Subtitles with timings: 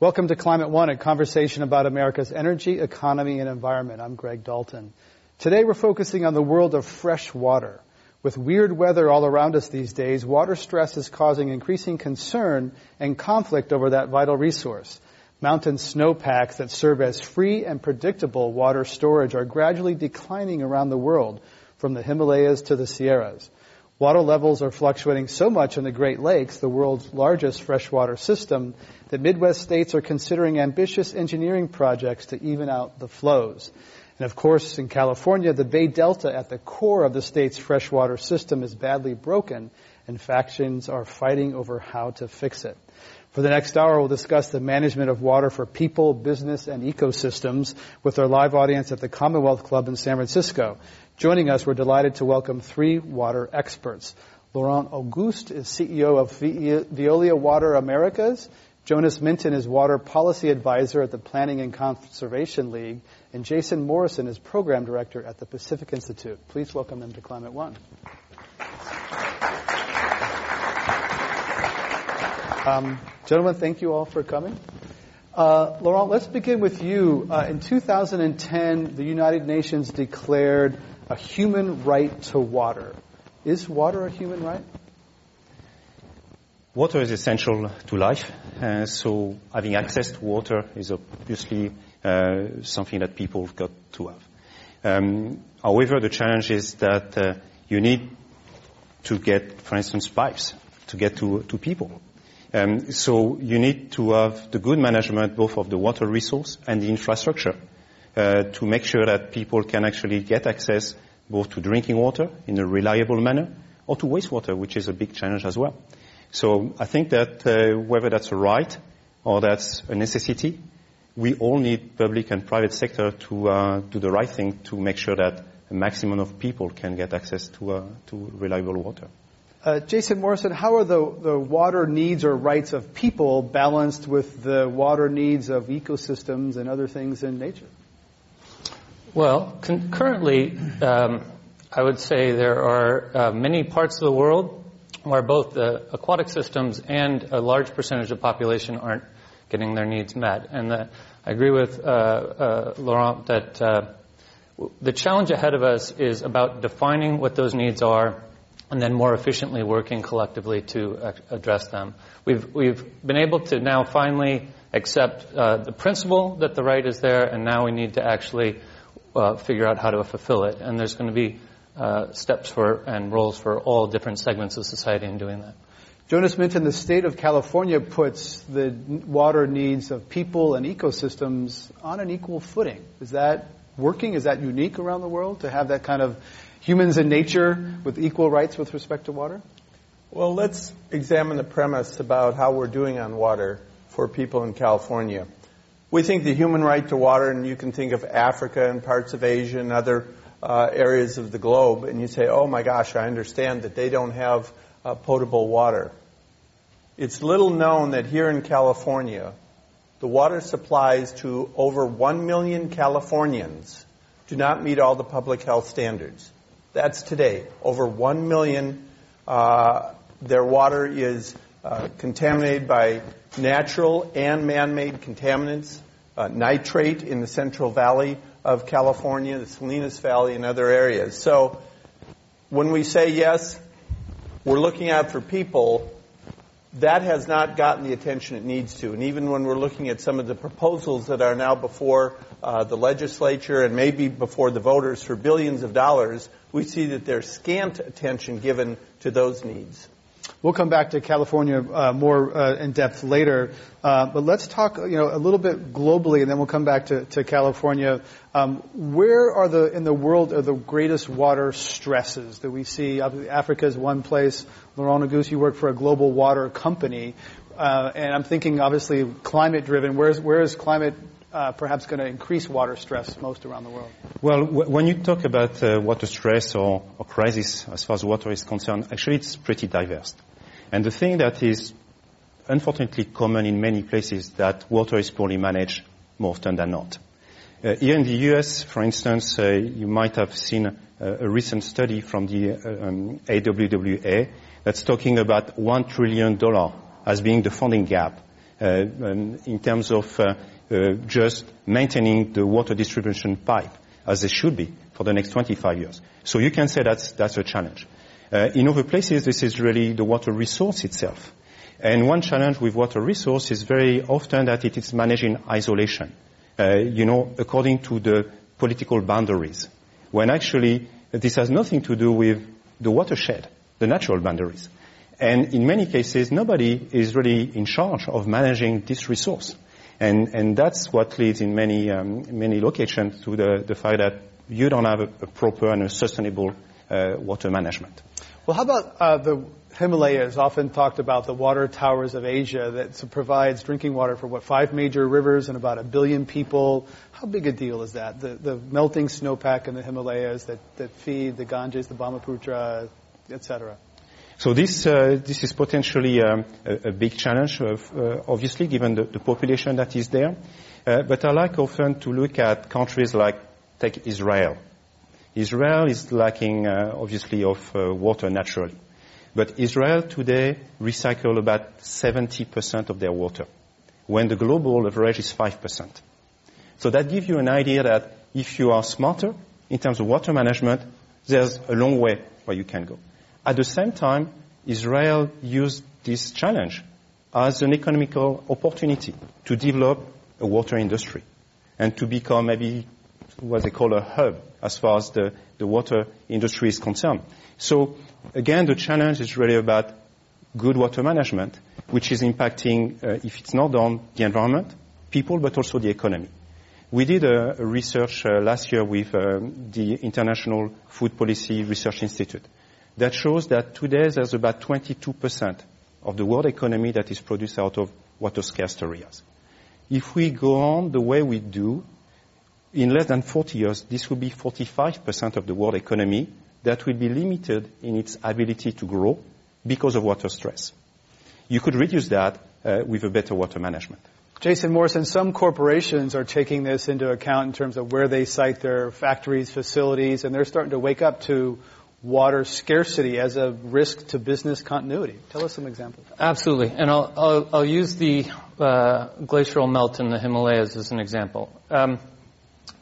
[0.00, 4.00] Welcome to Climate One, a conversation about America's energy, economy, and environment.
[4.00, 4.92] I'm Greg Dalton.
[5.38, 7.80] Today we're focusing on the world of fresh water.
[8.20, 13.16] With weird weather all around us these days, water stress is causing increasing concern and
[13.16, 15.00] conflict over that vital resource.
[15.40, 20.98] Mountain snowpacks that serve as free and predictable water storage are gradually declining around the
[20.98, 21.40] world,
[21.78, 23.48] from the Himalayas to the Sierras.
[24.00, 28.74] Water levels are fluctuating so much in the Great Lakes, the world's largest freshwater system,
[29.10, 33.70] that Midwest states are considering ambitious engineering projects to even out the flows.
[34.18, 38.16] And of course, in California, the Bay Delta at the core of the state's freshwater
[38.16, 39.70] system is badly broken,
[40.08, 42.76] and factions are fighting over how to fix it.
[43.30, 47.74] For the next hour, we'll discuss the management of water for people, business, and ecosystems
[48.04, 50.78] with our live audience at the Commonwealth Club in San Francisco.
[51.16, 54.16] Joining us, we're delighted to welcome three water experts.
[54.52, 58.48] Laurent Auguste is CEO of Veolia Water Americas.
[58.84, 63.00] Jonas Minton is Water Policy Advisor at the Planning and Conservation League,
[63.32, 66.36] and Jason Morrison is Program Director at the Pacific Institute.
[66.48, 67.76] Please welcome them to Climate One.
[72.66, 74.58] Um, gentlemen, thank you all for coming.
[75.32, 77.26] Uh, Laurent, let's begin with you.
[77.28, 82.94] Uh, in 2010, the United Nations declared a human right to water.
[83.44, 84.62] Is water a human right?
[86.74, 91.70] Water is essential to life, uh, so having access to water is obviously
[92.02, 94.22] uh, something that people have got to have.
[94.82, 97.34] Um, however, the challenge is that uh,
[97.68, 98.10] you need
[99.04, 100.52] to get, for instance, pipes
[100.88, 102.02] to get to, to people.
[102.52, 106.82] Um, so you need to have the good management both of the water resource and
[106.82, 107.56] the infrastructure
[108.14, 110.94] to make sure that people can actually get access
[111.28, 113.48] both to drinking water in a reliable manner
[113.86, 115.74] or to wastewater, which is a big challenge as well.
[116.30, 118.76] So I think that uh, whether that's a right
[119.22, 120.58] or that's a necessity,
[121.16, 124.96] we all need public and private sector to uh, do the right thing to make
[124.96, 129.06] sure that a maximum of people can get access to, uh, to reliable water.
[129.64, 134.42] Uh, Jason Morrison, how are the, the water needs or rights of people balanced with
[134.42, 137.66] the water needs of ecosystems and other things in nature?
[139.14, 141.22] Well, currently, um,
[141.72, 144.64] I would say there are uh, many parts of the world
[145.04, 149.04] where both the aquatic systems and a large percentage of population aren't
[149.50, 150.48] getting their needs met.
[150.50, 150.88] And the,
[151.24, 153.92] I agree with uh, uh, Laurent that uh,
[154.82, 158.20] the challenge ahead of us is about defining what those needs are
[158.68, 161.94] and then more efficiently working collectively to address them.
[162.24, 166.98] We've, we've been able to now finally accept uh, the principle that the right is
[166.98, 168.58] there, and now we need to actually
[169.14, 170.60] uh, figure out how to fulfill it.
[170.60, 171.38] And there's going to be
[171.76, 175.54] uh, steps for and roles for all different segments of society in doing that.
[176.08, 181.98] Jonas mentioned the state of California puts the water needs of people and ecosystems on
[181.98, 182.84] an equal footing.
[183.00, 183.46] Is that
[183.78, 184.12] working?
[184.14, 186.16] Is that unique around the world to have that kind of
[186.60, 189.40] humans and nature with equal rights with respect to water?
[190.10, 193.58] Well, let's examine the premise about how we're doing on water
[193.88, 195.26] for people in California.
[195.94, 199.14] We think the human right to water, and you can think of Africa and parts
[199.14, 200.08] of Asia and other
[200.42, 203.90] uh, areas of the globe, and you say, oh my gosh, I understand that they
[203.90, 204.52] don't have
[204.84, 205.92] uh, potable water.
[206.96, 209.34] It's little known that here in California,
[210.00, 213.86] the water supplies to over 1 million Californians
[214.26, 216.28] do not meet all the public health standards.
[216.72, 217.46] That's today.
[217.62, 218.84] Over 1 million,
[219.28, 223.02] uh, their water is uh, contaminated by
[223.38, 225.80] natural and man-made contaminants,
[226.16, 231.16] uh, nitrate in the Central Valley of California, the Salinas Valley, and other areas.
[231.16, 231.60] So
[232.50, 233.58] when we say yes,
[234.44, 235.90] we're looking out for people,
[236.74, 238.92] that has not gotten the attention it needs to.
[238.92, 242.64] And even when we're looking at some of the proposals that are now before uh,
[242.64, 247.30] the legislature and maybe before the voters for billions of dollars, we see that there's
[247.30, 249.88] scant attention given to those needs.
[250.42, 254.78] We'll come back to California uh, more uh, in depth later, uh, but let's talk,
[254.78, 258.00] you know, a little bit globally, and then we'll come back to, to California.
[258.34, 258.56] Um,
[258.94, 263.00] where are the in the world are the greatest water stresses that we see?
[263.00, 264.46] Africa is one place.
[264.76, 267.14] Laurent Auguste, you work for a global water company.
[267.56, 269.96] uh, and I'm thinking obviously climate driven.
[269.96, 270.94] Where's, where is climate
[271.34, 273.90] uh, perhaps going to increase water stress most around the world?
[274.22, 278.04] Well, w- when you talk about uh, water stress or, or, crisis as far as
[278.04, 280.14] water is concerned, actually it's pretty diverse.
[280.70, 281.72] And the thing that is
[282.46, 285.82] unfortunately common in many places that water is poorly managed
[286.18, 286.98] more often than not.
[287.64, 291.64] Uh, here in the US, for instance, uh, you might have seen a, a recent
[291.64, 294.28] study from the uh, um, AWWA
[294.62, 296.38] that's talking about $1 trillion
[297.04, 298.20] as being the funding gap
[298.60, 300.34] uh, um, in terms of uh, uh,
[301.06, 303.72] just maintaining the water distribution pipe
[304.06, 306.00] as they should be for the next 25 years.
[306.24, 307.86] So you can say that's, that's a challenge.
[308.32, 311.32] in other places, this is really the water resource itself.
[311.80, 316.12] And one challenge with water resource is very often that it is managed in isolation,
[316.58, 319.68] uh, you know, according to the political boundaries,
[320.10, 322.46] when actually this has nothing to do with
[322.80, 323.48] the watershed,
[323.80, 324.68] the natural boundaries.
[325.20, 329.54] And in many cases, nobody is really in charge of managing this resource.
[330.00, 334.22] And, and that's what leads in many, um, many locations to the, the fact that
[334.48, 336.54] you don't have a, a proper and a sustainable
[336.90, 338.02] uh, water management.
[338.46, 339.44] Well, how about uh, the
[339.78, 340.36] Himalayas?
[340.36, 344.74] Often talked about the water towers of Asia that provides drinking water for what five
[344.74, 346.86] major rivers and about a billion people.
[347.12, 348.20] How big a deal is that?
[348.20, 352.90] The, the melting snowpack in the Himalayas that, that feed the Ganges, the Brahmaputra,
[353.30, 353.78] etc.
[354.36, 358.94] So this uh, this is potentially um, a, a, big challenge, of, uh, obviously, given
[358.96, 360.36] the, the, population that is there.
[360.86, 363.38] Uh, but I like often to look at countries like
[363.78, 364.56] take Israel.
[365.34, 368.74] Israel is lacking, uh, obviously, of uh, water naturally.
[369.34, 373.46] But Israel today recycle about 70% of their water,
[374.06, 375.88] when the global average is 5%.
[376.78, 379.34] So that gives you an idea that if you are smarter
[379.70, 380.82] in terms of water management,
[381.26, 382.98] there's a long way where you can go.
[383.46, 384.30] At the same time,
[384.66, 386.82] Israel used this challenge
[387.34, 389.14] as an economical opportunity
[389.44, 390.00] to develop
[390.40, 391.22] a water industry
[391.78, 392.86] and to become maybe
[393.40, 397.20] what they call a hub as far as the, the water industry is concerned.
[397.58, 397.96] So
[398.34, 399.90] again, the challenge is really about
[400.56, 401.58] good water management,
[401.90, 404.72] which is impacting, uh, if it's not done, the environment,
[405.10, 406.28] people, but also the economy.
[406.90, 409.40] We did a, a research uh, last year with uh,
[409.72, 412.44] the International Food Policy Research Institute
[412.96, 415.58] that shows that today there's about 22%
[416.02, 419.22] of the world economy that is produced out of water scarce areas.
[419.90, 421.84] If we go on the way we do,
[422.72, 426.28] in less than 40 years, this will be 45% of the world economy
[426.62, 429.18] that will be limited in its ability to grow
[429.66, 430.72] because of water stress.
[431.48, 434.02] You could reduce that uh, with a better water management.
[434.40, 438.60] Jason Morrison, some corporations are taking this into account in terms of where they site
[438.60, 441.58] their factories, facilities, and they're starting to wake up to
[442.04, 445.18] water scarcity as a risk to business continuity.
[445.30, 446.06] Tell us some examples.
[446.20, 448.26] Absolutely, and I'll, I'll, I'll use the
[448.60, 451.50] uh, glacial melt in the Himalayas as an example.
[451.70, 451.98] Um,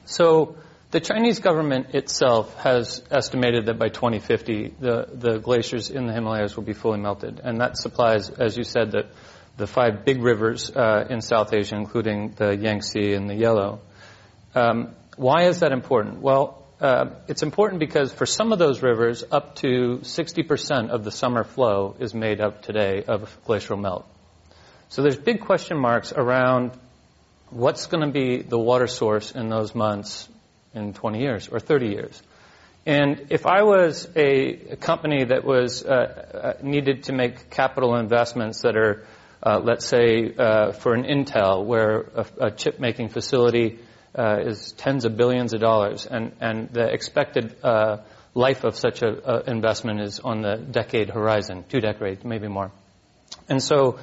[0.07, 0.57] so
[0.91, 6.57] the Chinese government itself has estimated that by 2050, the, the glaciers in the Himalayas
[6.57, 7.41] will be fully melted.
[7.43, 9.07] And that supplies, as you said, the,
[9.57, 13.81] the five big rivers uh, in South Asia, including the Yangtze and the Yellow.
[14.55, 16.21] Um, why is that important?
[16.21, 21.13] Well, uh, it's important because for some of those rivers, up to 60% of the
[21.13, 24.05] summer flow is made up today of glacial melt.
[24.89, 26.73] So there's big question marks around
[27.51, 30.29] what's going to be the water source in those months
[30.75, 32.23] in 20 years or 30 years?
[32.85, 37.95] And if I was a, a company that was uh, uh, needed to make capital
[37.95, 39.07] investments that are,
[39.41, 43.79] uh, let's say, uh, for an Intel, where a, a chip making facility
[44.17, 47.99] uh, is tens of billions of dollars, and, and the expected uh,
[48.35, 52.71] life of such an investment is on the decade horizon, two decades, maybe more.
[53.49, 53.99] And so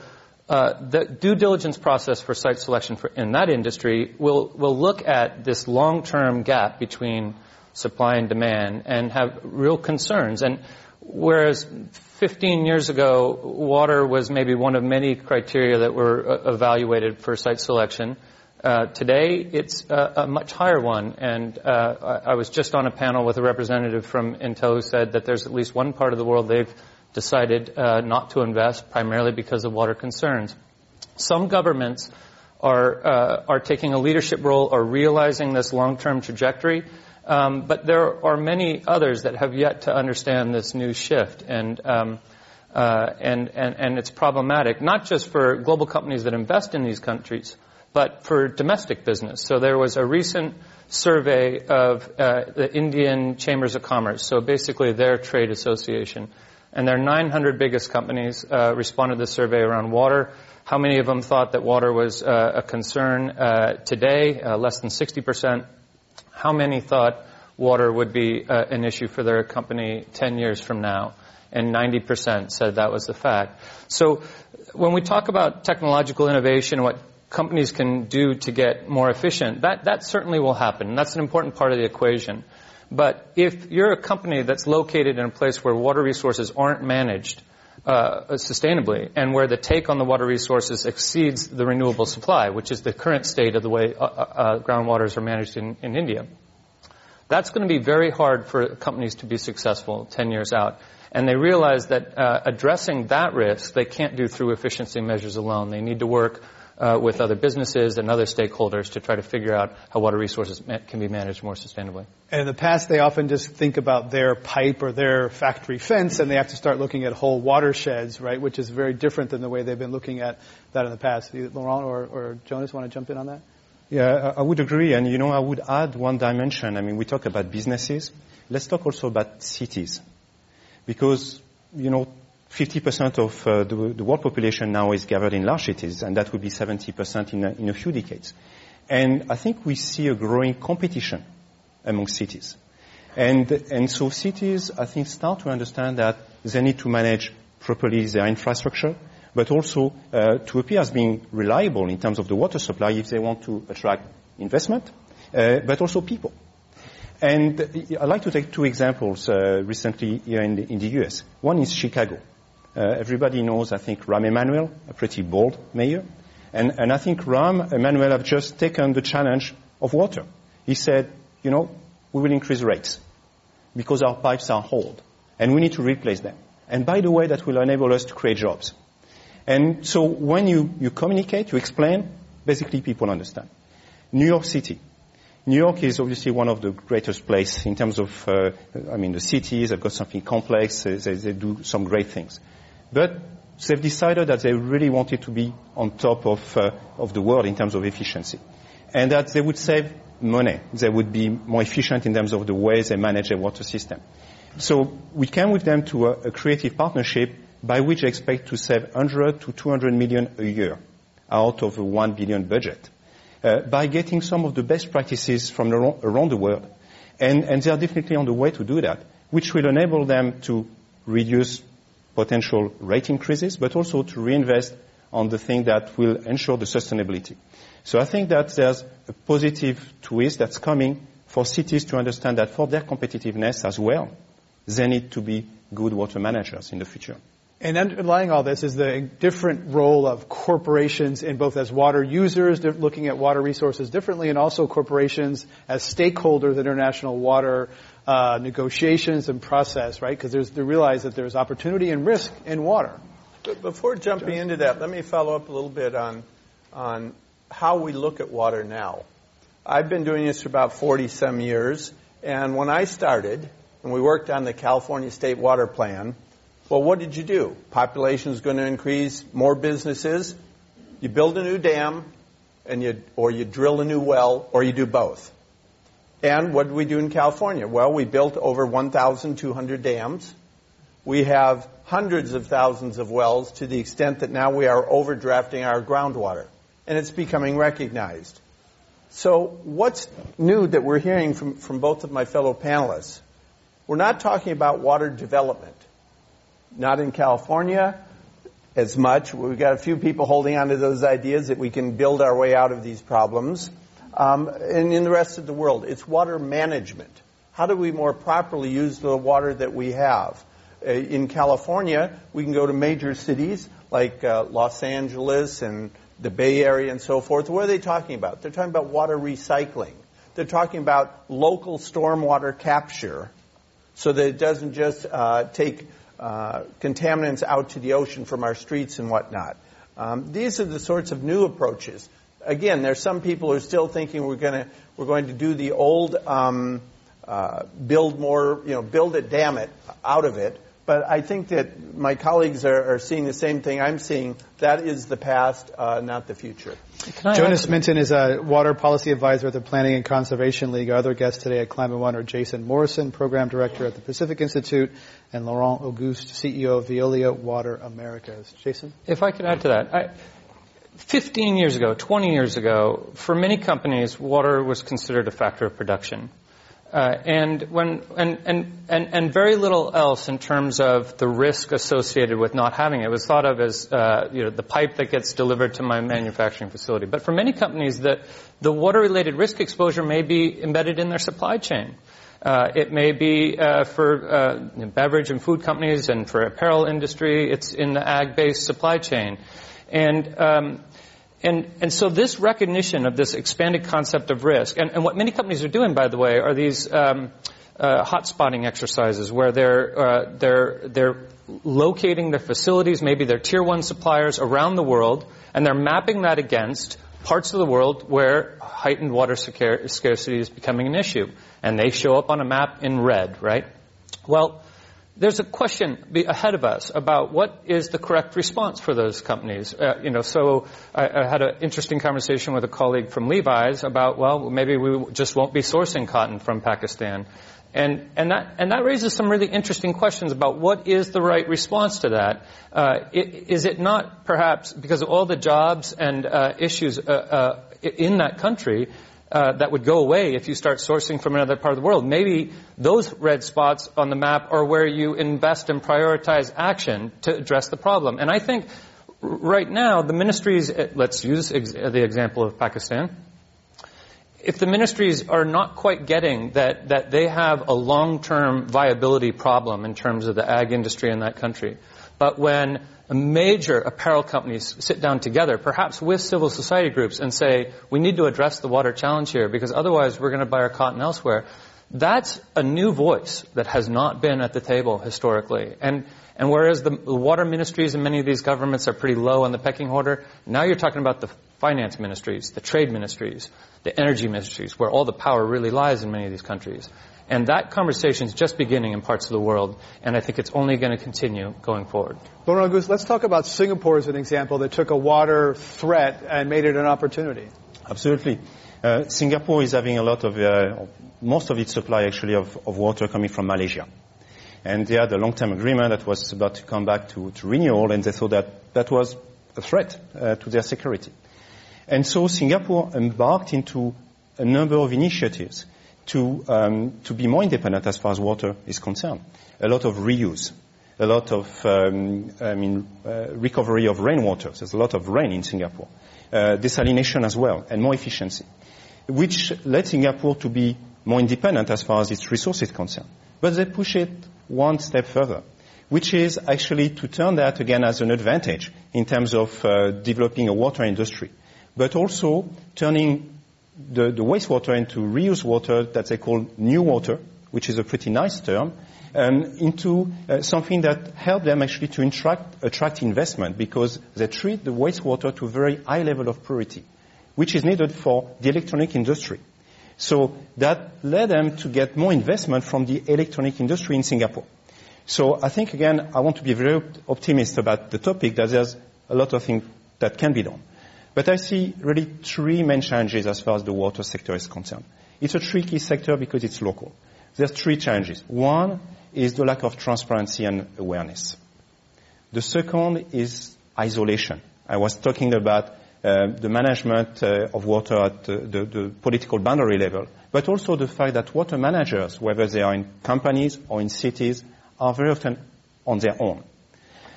[0.49, 5.07] uh, the due diligence process for site selection for, in that industry will, will look
[5.07, 7.35] at this long-term gap between
[7.73, 10.41] supply and demand and have real concerns.
[10.41, 10.59] And
[11.01, 11.67] whereas
[12.19, 17.35] 15 years ago, water was maybe one of many criteria that were uh, evaluated for
[17.35, 18.17] site selection,
[18.63, 21.15] uh, today it's a, a, much higher one.
[21.17, 24.81] And uh, I, I was just on a panel with a representative from Intel who
[24.81, 26.73] said that there's at least one part of the world they've
[27.13, 30.55] decided uh, not to invest primarily because of water concerns.
[31.15, 32.11] Some governments
[32.59, 36.83] are uh, are taking a leadership role or realizing this long-term trajectory,
[37.25, 41.79] um, but there are many others that have yet to understand this new shift and.
[41.85, 42.19] Um,
[42.71, 46.99] uh, and, and, and it's problematic, not just for global companies that invest in these
[46.99, 47.57] countries,
[47.93, 49.41] but for domestic business.
[49.41, 50.55] So there was a recent
[50.87, 56.29] survey of uh, the Indian Chambers of Commerce, so basically their trade association,
[56.71, 60.31] And their 900 biggest companies uh, responded to the survey around water.
[60.65, 64.39] How many of them thought that water was uh, a concern uh, today?
[64.39, 65.65] Uh, less than 60%.
[66.31, 67.25] How many thought
[67.57, 71.15] water would be uh, an issue for their company 10 years from now?
[71.51, 73.59] And 90% said that was the fact.
[73.87, 74.21] So
[74.73, 79.85] when we talk about technological innovation, what companies can do to get more efficient, that,
[79.85, 80.95] that certainly will happen.
[80.95, 82.43] That's an important part of the equation.
[82.91, 87.41] But if you're a company that's located in a place where water resources aren't managed
[87.85, 92.71] uh, sustainably and where the take on the water resources exceeds the renewable supply, which
[92.71, 95.95] is the current state of the way uh, uh, uh groundwaters are managed in, in
[95.95, 96.25] India,
[97.27, 100.79] that's going to be very hard for companies to be successful 10 years out.
[101.11, 105.69] And they realize that uh, addressing that risk, they can't do through efficiency measures alone.
[105.69, 106.43] They need to work
[106.79, 110.61] uh, with other businesses and other stakeholders to try to figure out how water resources
[110.87, 112.05] can be managed more sustainably.
[112.31, 116.19] And in the past, they often just think about their pipe or their factory fence,
[116.19, 118.39] and they have to start looking at whole watersheds, right?
[118.39, 120.39] Which is very different than the way they've been looking at
[120.71, 121.33] that in the past.
[121.33, 123.41] Laurent or, or Jonas want to jump in on that?
[123.89, 124.93] Yeah, I would agree.
[124.93, 126.77] And you know, I would add one dimension.
[126.77, 128.11] I mean, we talk about businesses.
[128.49, 129.99] Let's talk also about cities.
[130.85, 131.41] Because,
[131.75, 132.07] you know,
[132.49, 136.31] 50% of uh, the, the, world population now is gathered in large cities, and that
[136.31, 138.33] would be 70% in a, in a few decades.
[138.89, 141.23] And I think we see a growing competition
[141.85, 142.57] among cities.
[143.15, 148.05] And, and so cities, I think, start to understand that they need to manage properly
[148.05, 148.95] their infrastructure,
[149.35, 153.09] but also uh, to appear as being reliable in terms of the water supply if
[153.09, 154.07] they want to attract
[154.39, 154.89] investment,
[155.33, 156.33] uh, but also people.
[157.21, 157.59] And
[157.99, 161.23] I'd like to take two examples uh, recently here in the, in the US.
[161.41, 162.17] One is Chicago.
[162.79, 166.05] Uh, everybody knows, I think, Rahm Emanuel, a pretty bold mayor.
[166.53, 170.23] And, and I think Rahm Emanuel have just taken the challenge of water.
[170.65, 171.11] He said,
[171.43, 171.69] you know,
[172.13, 173.01] we will increase rates
[173.75, 175.01] because our pipes are old
[175.37, 176.37] and we need to replace them.
[176.69, 178.73] And by the way, that will enable us to create jobs.
[179.45, 182.09] And so when you, you communicate, you explain,
[182.45, 183.49] basically people understand.
[184.13, 184.79] New York City.
[185.45, 188.51] New York is obviously one of the greatest places in terms of, uh,
[188.89, 192.39] I mean, the cities have got something complex, they, they do some great things.
[192.91, 193.19] But
[193.67, 197.45] they've decided that they really wanted to be on top of, uh, of the world
[197.45, 198.39] in terms of efficiency.
[198.93, 200.59] And that they would save money.
[200.73, 204.01] They would be more efficient in terms of the way they manage their water system.
[204.57, 208.57] So we came with them to a, a creative partnership by which they expect to
[208.57, 210.79] save 100 to 200 million a year
[211.31, 212.89] out of a 1 billion budget
[213.43, 216.65] uh, by getting some of the best practices from around the world.
[217.19, 220.41] And, and they are definitely on the way to do that, which will enable them
[220.41, 220.67] to
[221.05, 221.61] reduce
[222.19, 224.75] potential rate increases, but also to reinvest
[225.13, 227.35] on the thing that will ensure the sustainability.
[227.83, 232.49] So I think that there's a positive twist that's coming for cities to understand that
[232.49, 234.11] for their competitiveness as well,
[234.67, 237.15] they need to be good water managers in the future.
[237.61, 242.63] And underlying all this is the different role of corporations in both as water users,
[242.63, 247.67] looking at water resources differently, and also corporations as stakeholders in international water
[248.09, 250.17] uh, negotiations and process, right?
[250.17, 252.91] Because they realize that there's opportunity and risk in water.
[253.43, 256.23] But before jumping into that, let me follow up a little bit on
[256.73, 257.13] on
[257.51, 259.03] how we look at water now.
[259.63, 263.47] I've been doing this for about 40 some years, and when I started,
[263.83, 266.15] and we worked on the California State Water Plan,
[266.67, 267.55] well, what did you do?
[267.69, 270.33] Population is going to increase, more businesses.
[270.99, 272.05] You build a new dam,
[272.65, 275.31] and you, or you drill a new well, or you do both.
[276.21, 277.67] And what did we do in California?
[277.67, 280.33] Well, we built over 1,200 dams.
[281.05, 285.65] We have hundreds of thousands of wells to the extent that now we are overdrafting
[285.65, 286.47] our groundwater.
[286.87, 288.39] And it's becoming recognized.
[289.11, 290.07] So what's
[290.37, 293.21] new that we're hearing from, from both of my fellow panelists?
[293.87, 295.75] We're not talking about water development
[296.75, 297.99] not in California
[298.75, 299.33] as much.
[299.33, 302.35] We've got a few people holding on to those ideas that we can build our
[302.35, 303.69] way out of these problems.
[304.13, 307.11] Um, and in the rest of the world, it's water management.
[307.53, 310.43] How do we more properly use the water that we have?
[310.85, 316.29] Uh, in California, we can go to major cities like uh, Los Angeles and the
[316.29, 317.49] Bay Area and so forth.
[317.49, 318.41] What are they talking about?
[318.41, 319.93] They're talking about water recycling.
[320.35, 323.29] They're talking about local stormwater capture
[323.95, 325.87] so that it doesn't just uh, take
[326.19, 329.57] uh, contaminants out to the ocean from our streets and whatnot.
[329.97, 332.07] Um, these are the sorts of new approaches.
[332.45, 334.67] Again, there's some people who are still thinking we're going to
[334.97, 336.81] we're going to do the old um,
[337.25, 339.69] uh, build more, you know, build it, damn it,
[340.03, 340.59] out of it.
[340.85, 344.35] But I think that my colleagues are, are seeing the same thing I'm seeing.
[344.57, 346.75] That is the past, uh, not the future.
[347.21, 350.89] Jonas Minton is a water policy advisor at the Planning and Conservation League.
[350.89, 354.41] Our other guests today at Climate One are Jason Morrison, program director at the Pacific
[354.41, 354.91] Institute,
[355.31, 358.51] and Laurent Auguste, CEO of Veolia Water Americas.
[358.63, 358.91] Jason?
[359.05, 359.93] If I could add to that.
[359.93, 360.09] I,
[360.99, 365.75] 15 years ago, 20 years ago, for many companies, water was considered a factor of
[365.75, 366.29] production.
[366.91, 371.71] Uh, and when and, and and and very little else in terms of the risk
[371.71, 373.11] associated with not having it.
[373.11, 376.71] was thought of as uh, you know the pipe that gets delivered to my manufacturing
[376.71, 377.05] facility.
[377.05, 378.25] But for many companies, the
[378.59, 381.95] the water-related risk exposure may be embedded in their supply chain.
[382.41, 387.51] Uh, it may be uh, for uh, beverage and food companies, and for apparel industry,
[387.51, 389.37] it's in the ag-based supply chain.
[389.91, 390.83] And um,
[391.41, 395.31] and, and so this recognition of this expanded concept of risk, and, and what many
[395.31, 397.31] companies are doing, by the way, are these um,
[397.79, 401.27] uh, hot spotting exercises where they're, uh, they're, they're
[401.63, 406.39] locating their facilities, maybe their tier one suppliers around the world, and they're mapping that
[406.39, 411.27] against parts of the world where heightened water scarcity is becoming an issue.
[411.63, 413.65] And they show up on a map in red, right?
[414.27, 414.61] Well,
[415.19, 415.97] there's a question
[416.27, 419.73] ahead of us about what is the correct response for those companies.
[419.73, 423.83] Uh, you know, so I, I, had an interesting conversation with a colleague from Levi's
[423.83, 427.25] about, well, maybe we just won't be sourcing cotton from Pakistan.
[427.73, 431.47] And, and, that, and that raises some really interesting questions about what is the right
[431.47, 432.45] response to that.
[432.71, 437.11] Uh, it, is it not perhaps because of all the jobs and uh, issues uh,
[437.11, 438.87] uh, in that country,
[439.31, 442.05] uh, that would go away if you start sourcing from another part of the world.
[442.05, 447.35] Maybe those red spots on the map are where you invest and prioritize action to
[447.35, 448.17] address the problem.
[448.19, 448.65] And I think
[449.21, 453.15] right now the ministries, uh, let's use ex- the example of Pakistan.
[454.41, 459.83] If the ministries are not quite getting that, that they have a long-term viability problem
[459.83, 461.77] in terms of the ag industry in that country,
[462.17, 467.73] but when major apparel companies sit down together, perhaps with civil society groups, and say,
[467.89, 470.69] we need to address the water challenge here because otherwise we're going to buy our
[470.69, 471.45] cotton elsewhere.
[471.91, 475.73] That's a new voice that has not been at the table historically.
[475.81, 479.43] And, and whereas the, the water ministries in many of these governments are pretty low
[479.43, 483.49] on the pecking order, now you're talking about the finance ministries, the trade ministries,
[483.83, 486.87] the energy ministries, where all the power really lies in many of these countries.
[487.29, 490.51] And that conversation is just beginning in parts of the world, and I think it's
[490.51, 492.17] only going to continue going forward.
[492.47, 496.49] Laurent Auguste, let's talk about Singapore as an example that took a water threat and
[496.49, 497.47] made it an opportunity.
[497.87, 498.39] Absolutely.
[498.83, 500.85] Uh, Singapore is having a lot of, uh,
[501.21, 503.87] most of its supply actually of, of, water coming from Malaysia.
[504.65, 507.91] And they had a long-term agreement that was about to come back to, to renewal,
[507.91, 509.15] and they thought that that was
[509.55, 511.11] a threat uh, to their security.
[511.87, 513.93] And so Singapore embarked into
[514.37, 515.65] a number of initiatives
[516.09, 519.21] to, um, to be more independent as far as water is concerned.
[519.59, 520.51] A lot of reuse,
[520.97, 524.49] a lot of um, I mean, uh, recovery of rainwater.
[524.49, 525.87] There's a lot of rain in Singapore.
[526.31, 528.45] Uh, desalination as well, and more efficiency,
[529.07, 533.07] which led Singapore to be more independent as far as its resources concerned.
[533.41, 534.11] But they push it
[534.47, 535.41] one step further,
[535.89, 540.49] which is actually to turn that again as an advantage in terms of uh, developing
[540.49, 541.31] a water industry,
[541.75, 543.38] but also turning
[543.91, 547.19] the, the wastewater into reuse water that they call new water,
[547.51, 548.73] which is a pretty nice term,
[549.15, 554.63] um, into uh, something that helps them actually to attract, attract investment because they treat
[554.63, 556.83] the wastewater to a very high level of purity,
[557.35, 559.39] which is needed for the electronic industry.
[559.97, 564.45] So that led them to get more investment from the electronic industry in Singapore.
[565.05, 568.77] So I think again, I want to be very optimistic about the topic that there's
[569.09, 569.63] a lot of things
[569.97, 570.61] that can be done.
[571.13, 574.85] But I see really three main challenges as far as the water sector is concerned.
[575.21, 576.93] It's a tricky sector because it's local.
[577.35, 578.23] There's three challenges.
[578.27, 578.79] One
[579.13, 581.35] is the lack of transparency and awareness.
[582.31, 584.41] The second is isolation.
[584.67, 585.71] I was talking about
[586.03, 590.75] uh, the management uh, of water at the, the, the, political boundary level, but also
[590.75, 594.43] the fact that water managers, whether they are in companies or in cities,
[594.79, 595.37] are very often
[595.85, 596.43] on their own.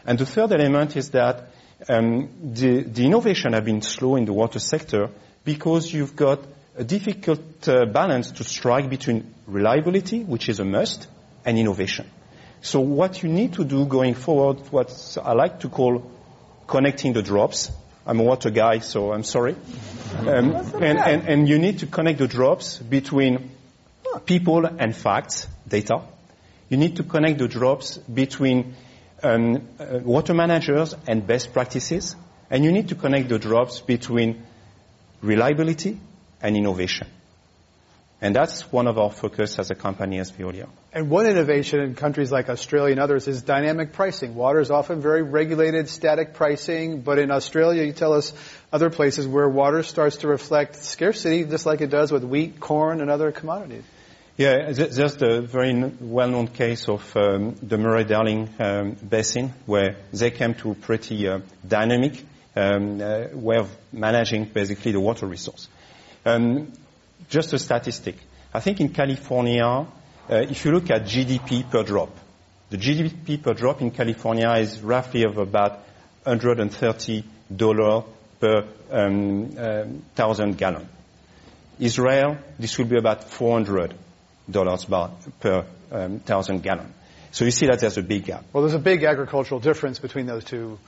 [0.05, 1.52] And the third element is that
[1.89, 5.11] um, the, the, innovation has been slow in the water sector
[5.45, 6.41] because you've got
[6.77, 11.07] a difficult uh, balance to strike between reliability, which is a must,
[11.45, 12.09] and innovation.
[12.61, 16.11] So what you need to do going forward, what I like to call
[16.67, 17.71] connecting the drops.
[18.07, 19.57] I'm a water guy, so I'm sorry.
[20.19, 23.51] Um, and, and, and you need to connect the drops between
[24.27, 26.03] people and facts, data.
[26.69, 28.75] You need to connect the drops between
[29.23, 32.17] um, uh, water managers and best practices,
[32.51, 34.43] and you need to connect the drops between
[35.23, 36.01] reliability
[36.41, 37.07] and innovation.
[38.21, 40.69] And that's one of our focus as a company as Veolia.
[40.93, 44.37] And one innovation in countries like Australia and others is dynamic pricing.
[44.37, 48.33] Water is often very regulated, static pricing, but in Australia, you tell us
[48.73, 53.01] other places where water starts to reflect scarcity, just like it does with wheat, corn,
[53.01, 53.83] and other commodities.
[54.43, 60.55] Yeah, there's the very well-known case of um, the Murray-Darling um, Basin, where they came
[60.55, 62.25] to a pretty uh, dynamic
[62.57, 65.69] um, uh, way of managing basically the water resource.
[66.27, 66.73] Um,
[67.31, 68.17] just a statistic.
[68.53, 69.87] I think in California, uh,
[70.29, 72.11] if you look at GDP per drop,
[72.71, 75.85] the GDP per drop in California is roughly of about
[76.27, 78.05] $130
[78.41, 80.89] per um, um, thousand gallon.
[81.79, 83.95] Israel, this will be about 400
[84.51, 84.85] dollars
[85.41, 86.93] per um, thousand gallon.
[87.33, 88.45] So you see that there's a big gap.
[88.53, 90.79] Well, there's a big agricultural difference between those two,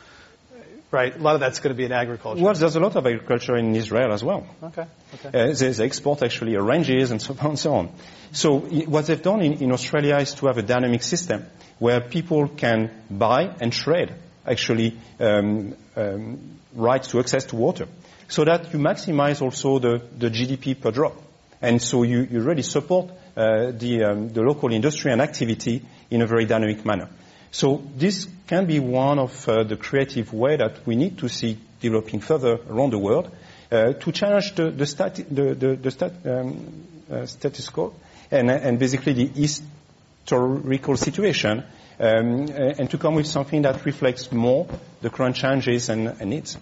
[0.91, 1.17] right?
[1.17, 2.43] A lot of that's going to be in agriculture.
[2.43, 4.47] Well, there's a lot of agriculture in Israel as well.
[4.63, 4.85] Okay.
[5.15, 5.29] okay.
[5.29, 7.93] Uh, they, they, export actually oranges and so on and so on.
[8.33, 11.47] So what they've done in, in Australia is to have a dynamic system
[11.79, 14.13] where people can buy and trade
[14.47, 17.89] actually um, um, rights to access to water,
[18.29, 21.17] so that you maximize also the, the GDP per drop.
[21.63, 26.27] And so you, you really support the, um, the local industry and activity in a
[26.27, 27.09] very dynamic manner.
[27.51, 31.59] So this can be one of uh, the creative way that we need to see
[31.81, 33.31] developing further around the world
[33.71, 37.95] uh, to challenge the, the, stati- the, the, stat- um, uh, status quo
[38.31, 41.63] and, and basically the historical situation
[42.01, 44.67] um, and to come with something that reflects more
[45.01, 46.59] the current challenges and, and needs.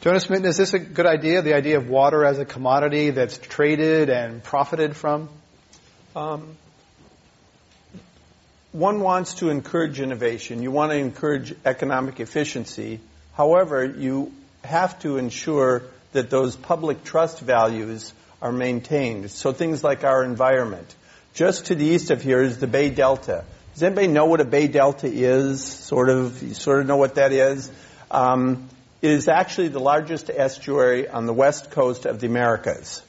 [0.00, 3.38] Jonas Minton, is this a good idea, the idea of water as a commodity that's
[3.38, 5.30] traded and profited from?
[6.16, 6.56] Um,
[8.70, 10.62] one wants to encourage innovation.
[10.62, 13.00] You want to encourage economic efficiency.
[13.34, 19.30] However, you have to ensure that those public trust values are maintained.
[19.30, 20.94] So things like our environment.
[21.34, 23.44] Just to the east of here is the Bay Delta.
[23.72, 25.64] Does anybody know what a Bay Delta is?
[25.64, 27.70] Sort of, you sort of know what that is.
[28.10, 28.68] Um,
[29.02, 33.02] it is actually the largest estuary on the west coast of the Americas.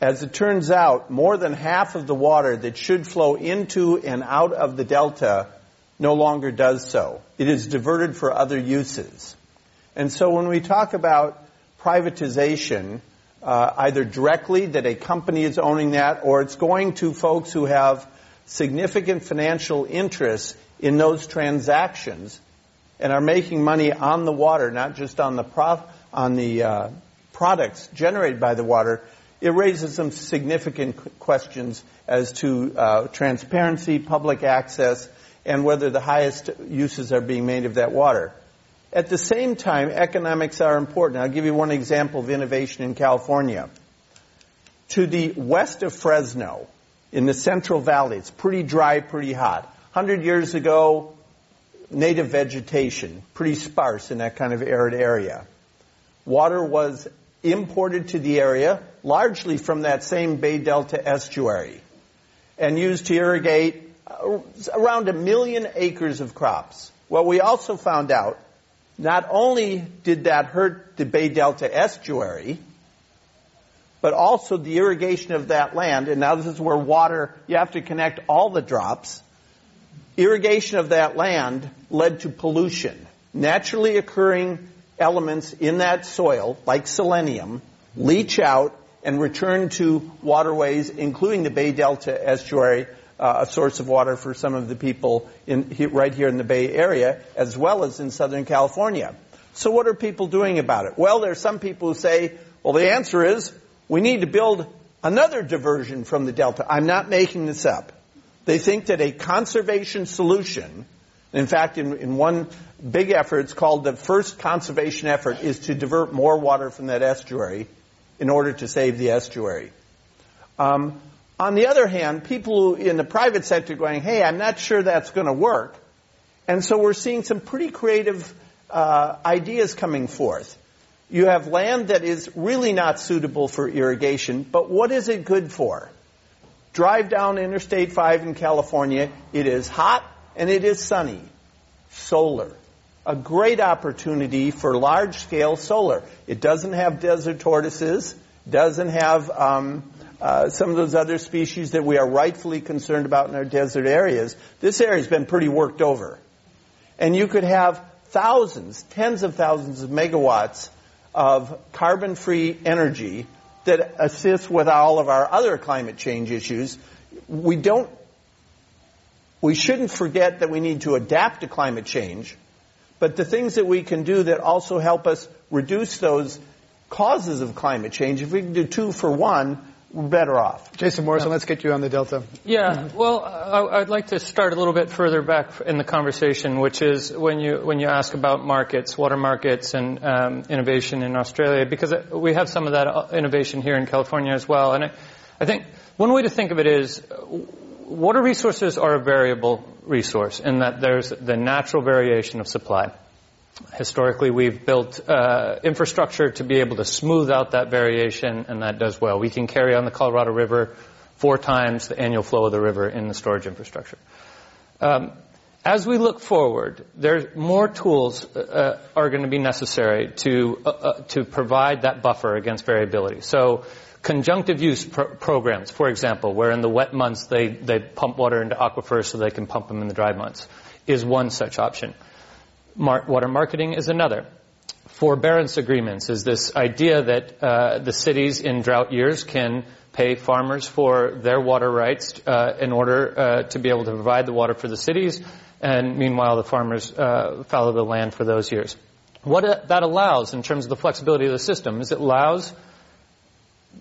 [0.00, 4.22] As it turns out, more than half of the water that should flow into and
[4.22, 5.46] out of the delta
[5.98, 7.20] no longer does so.
[7.36, 9.36] It is diverted for other uses.
[9.94, 11.46] And so when we talk about
[11.82, 13.00] privatization,
[13.42, 17.66] uh, either directly that a company is owning that or it's going to folks who
[17.66, 18.06] have
[18.46, 22.40] significant financial interests in those transactions
[22.98, 26.88] and are making money on the water, not just on the, prof- on the uh,
[27.32, 29.02] products generated by the water,
[29.40, 35.08] it raises some significant questions as to uh, transparency, public access,
[35.46, 38.32] and whether the highest uses are being made of that water.
[38.92, 41.22] At the same time, economics are important.
[41.22, 43.70] I'll give you one example of innovation in California.
[44.90, 46.66] To the west of Fresno,
[47.12, 49.64] in the Central Valley, it's pretty dry, pretty hot.
[49.92, 51.14] 100 years ago,
[51.90, 55.46] native vegetation, pretty sparse in that kind of arid area.
[56.24, 57.08] Water was
[57.42, 61.80] imported to the area largely from that same Bay Delta estuary
[62.58, 64.38] and used to irrigate uh,
[64.74, 66.92] around a million acres of crops.
[67.08, 68.38] Well, we also found out
[68.98, 72.58] not only did that hurt the Bay Delta estuary,
[74.02, 77.72] but also the irrigation of that land, and now this is where water, you have
[77.72, 79.22] to connect all the drops.
[80.16, 83.06] Irrigation of that land led to pollution.
[83.32, 87.62] Naturally occurring elements in that soil, like selenium,
[87.96, 92.86] leach out and return to waterways, including the Bay Delta estuary,
[93.18, 96.44] uh, a source of water for some of the people in, right here in the
[96.44, 99.14] Bay Area, as well as in Southern California.
[99.54, 100.94] So what are people doing about it?
[100.96, 103.52] Well, there are some people who say, well, the answer is
[103.88, 104.66] we need to build
[105.02, 106.66] another diversion from the Delta.
[106.68, 107.92] I'm not making this up.
[108.44, 110.86] They think that a conservation solution
[111.32, 112.48] in fact, in, in one
[112.88, 117.02] big effort, it's called the first conservation effort, is to divert more water from that
[117.02, 117.68] estuary
[118.20, 119.72] in order to save the estuary.
[120.58, 121.00] Um,
[121.38, 125.10] on the other hand, people in the private sector going, hey, I'm not sure that's
[125.10, 125.74] going to work.
[126.46, 128.32] And so we're seeing some pretty creative
[128.68, 130.56] uh, ideas coming forth.
[131.08, 135.50] You have land that is really not suitable for irrigation, but what is it good
[135.50, 135.88] for?
[136.72, 139.10] Drive down Interstate 5 in California.
[139.32, 140.04] It is hot,
[140.36, 141.20] and it is sunny.
[141.90, 142.52] Solar.
[143.10, 146.04] A great opportunity for large scale solar.
[146.28, 148.14] It doesn't have desert tortoises,
[148.48, 149.82] doesn't have um,
[150.20, 153.88] uh, some of those other species that we are rightfully concerned about in our desert
[153.88, 154.36] areas.
[154.60, 156.20] This area has been pretty worked over.
[157.00, 160.68] And you could have thousands, tens of thousands of megawatts
[161.12, 163.26] of carbon free energy
[163.64, 166.78] that assists with all of our other climate change issues.
[167.26, 167.90] We don't,
[169.40, 172.36] we shouldn't forget that we need to adapt to climate change,
[173.00, 176.38] but the things that we can do that also help us reduce those
[176.88, 179.58] causes of climate change, if we can do two for one,
[179.92, 180.76] we're better off.
[180.76, 182.22] Jason Morrison, let's get you on the Delta.
[182.44, 186.60] Yeah, well, I, would like to start a little bit further back in the conversation,
[186.60, 191.16] which is when you when you ask about markets, water markets, and um, innovation in
[191.16, 194.74] Australia, because we have some of that uh, innovation here in California as well.
[194.74, 194.92] And I,
[195.40, 195.64] I think
[195.96, 197.02] one way to think of it is
[197.90, 202.92] water resources are a variable resource in that there's the natural variation of supply.
[203.74, 208.78] Historically, we've built uh, infrastructure to be able to smooth out that variation, and that
[208.78, 209.18] does well.
[209.18, 210.76] We can carry on the Colorado River
[211.16, 213.98] four times the annual flow of the river in the storage infrastructure.
[214.80, 215.12] Um,
[215.62, 220.68] as we look forward, there more tools uh, are going to be necessary to uh,
[220.68, 223.20] uh, to provide that buffer against variability.
[223.20, 223.64] So,
[224.02, 228.42] conjunctive use pro- programs, for example, where in the wet months they they pump water
[228.42, 230.48] into aquifers so they can pump them in the dry months,
[230.86, 231.94] is one such option.
[232.76, 234.26] Mar- water marketing is another.
[234.88, 240.66] Forbearance agreements is this idea that uh, the cities in drought years can pay farmers
[240.66, 244.54] for their water rights uh, in order uh, to be able to provide the water
[244.54, 245.22] for the cities,
[245.60, 248.76] and meanwhile the farmers uh, fallow the land for those years.
[249.22, 252.52] What uh, that allows in terms of the flexibility of the system is it allows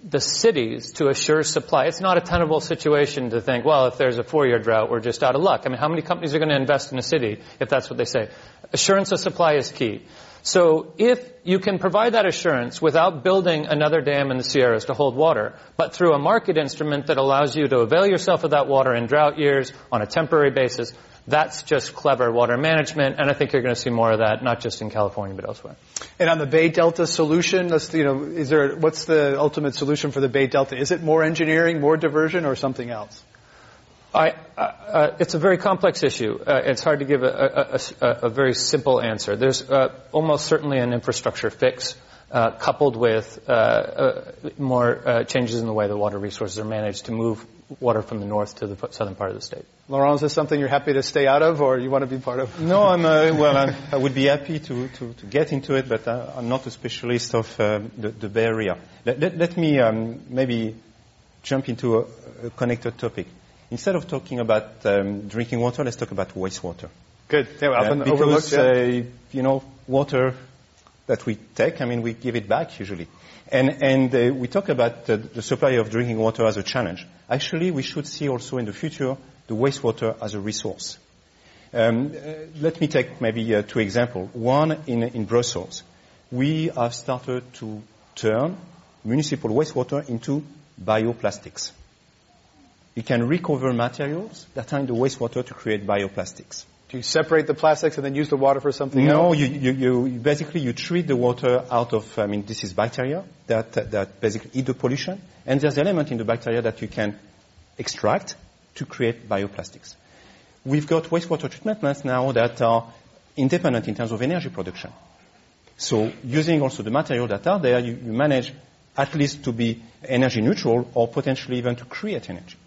[0.04, 1.86] the cities to assure supply.
[1.86, 5.24] It's not a tenable situation to think, well, if there's a four-year drought, we're just
[5.24, 5.64] out of luck.
[5.66, 7.98] I mean, how many companies are going to invest in a city if that's what
[7.98, 8.30] they say?
[8.72, 10.06] Assurance of supply is key.
[10.42, 14.94] So if you can provide that assurance without building another dam in the Sierras to
[14.94, 18.68] hold water, but through a market instrument that allows you to avail yourself of that
[18.68, 20.94] water in drought years on a temporary basis,
[21.30, 24.44] that's just clever water management, and I think you're going to see more of that,
[24.44, 25.76] not just in California, but elsewhere.
[26.18, 30.20] And on the Bay Delta solution, you know, is there, what's the ultimate solution for
[30.20, 30.78] the Bay Delta?
[30.78, 33.24] Is it more engineering, more diversion, or something else?
[34.14, 36.40] I, uh, uh, it's a very complex issue.
[36.40, 39.36] Uh, it's hard to give a, a, a, a very simple answer.
[39.36, 41.96] There's uh, almost certainly an infrastructure fix
[42.32, 47.12] uh, coupled with uh, more changes in the way the water resources are managed to
[47.12, 47.46] move
[47.80, 49.66] water from the north to the southern part of the state.
[49.88, 52.18] Laurent, is this something you're happy to stay out of, or you want to be
[52.18, 52.60] part of?
[52.60, 53.56] No, I'm uh, well.
[53.56, 56.66] I'm, i would be happy to, to, to, get into it, but uh, I'm not
[56.66, 58.78] a specialist of um, the, the, Bay Area.
[59.06, 60.76] Let, let, let me um, maybe
[61.44, 62.06] jump into a,
[62.46, 63.28] a, connected topic.
[63.72, 66.90] Instead of talking about um, drinking water, let's talk about wastewater.
[67.28, 67.48] Good.
[67.62, 68.62] Yeah, uh, because, yeah.
[68.62, 70.34] Uh, you know, water
[71.06, 73.08] that we take, I mean, we give it back usually.
[73.52, 77.06] And, and uh, we talk about the, the, supply of drinking water as a challenge.
[77.28, 81.00] Actually, we should see also in the future the wastewater as a resource.
[81.74, 84.30] Um, uh, let me take maybe uh, two examples.
[84.34, 85.82] One in, in Brussels.
[86.32, 87.82] We have started to
[88.14, 88.56] turn
[89.04, 90.44] municipal wastewater into
[90.80, 91.72] bioplastics.
[92.94, 96.66] You can recover materials that are in the wastewater to create bioplastics.
[96.90, 99.38] Do you separate the plastics and then use the water for something no, else?
[99.38, 102.74] No, you, you, you, basically you treat the water out of, I mean, this is
[102.74, 106.88] bacteria that, that basically eat the pollution, and there's element in the bacteria that you
[106.88, 107.16] can
[107.78, 108.36] extract
[108.76, 109.96] to create bioplastics.
[110.66, 112.92] We've got wastewater treatment plants now that are
[113.38, 114.92] independent in terms of energy production.
[115.78, 118.52] So using also the material that are there, you, you manage
[118.98, 122.58] at least to be energy neutral or potentially even to create energy.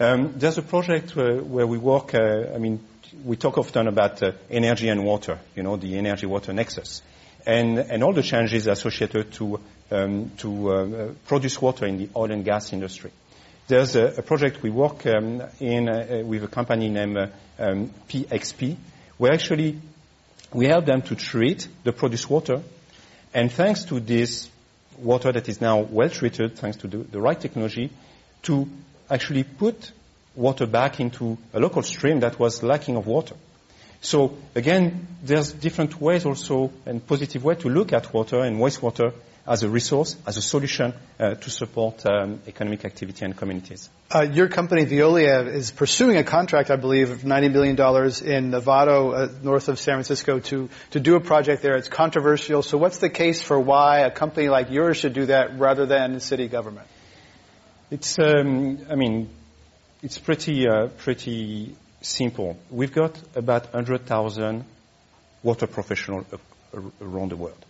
[0.00, 2.80] Um, there's a project where, where we work, uh, I mean,
[3.24, 7.02] we talk often about uh, energy and water, you know, the energy-water nexus,
[7.46, 12.30] and, and all the challenges associated to, um, to uh, produce water in the oil
[12.30, 13.10] and gas industry.
[13.66, 17.26] There's a, a project we work um, in uh, with a company named uh,
[17.58, 18.76] um, PXP,
[19.16, 19.78] where actually
[20.52, 22.62] we help them to treat the produced water,
[23.32, 24.50] and thanks to this
[24.98, 27.90] water that is now well treated, thanks to the, the right technology,
[28.42, 28.68] to
[29.10, 29.92] actually put
[30.36, 33.34] water back into a local stream that was lacking of water.
[34.00, 39.14] So again, there's different ways also and positive way to look at water and wastewater
[39.46, 43.90] as a resource, as a solution uh, to support um, economic activity and communities.
[44.14, 49.14] Uh, your company, Veolia, is pursuing a contract, I believe, of $90 million in Novato,
[49.14, 51.76] uh, north of San Francisco, to, to do a project there.
[51.76, 52.62] It's controversial.
[52.62, 56.20] So what's the case for why a company like yours should do that rather than
[56.20, 56.88] city government?
[57.90, 59.28] It's, um, I mean,
[60.04, 62.58] it's pretty, uh, pretty simple.
[62.70, 64.64] We've got about 100,000
[65.42, 66.26] water professionals
[67.00, 67.64] around the world.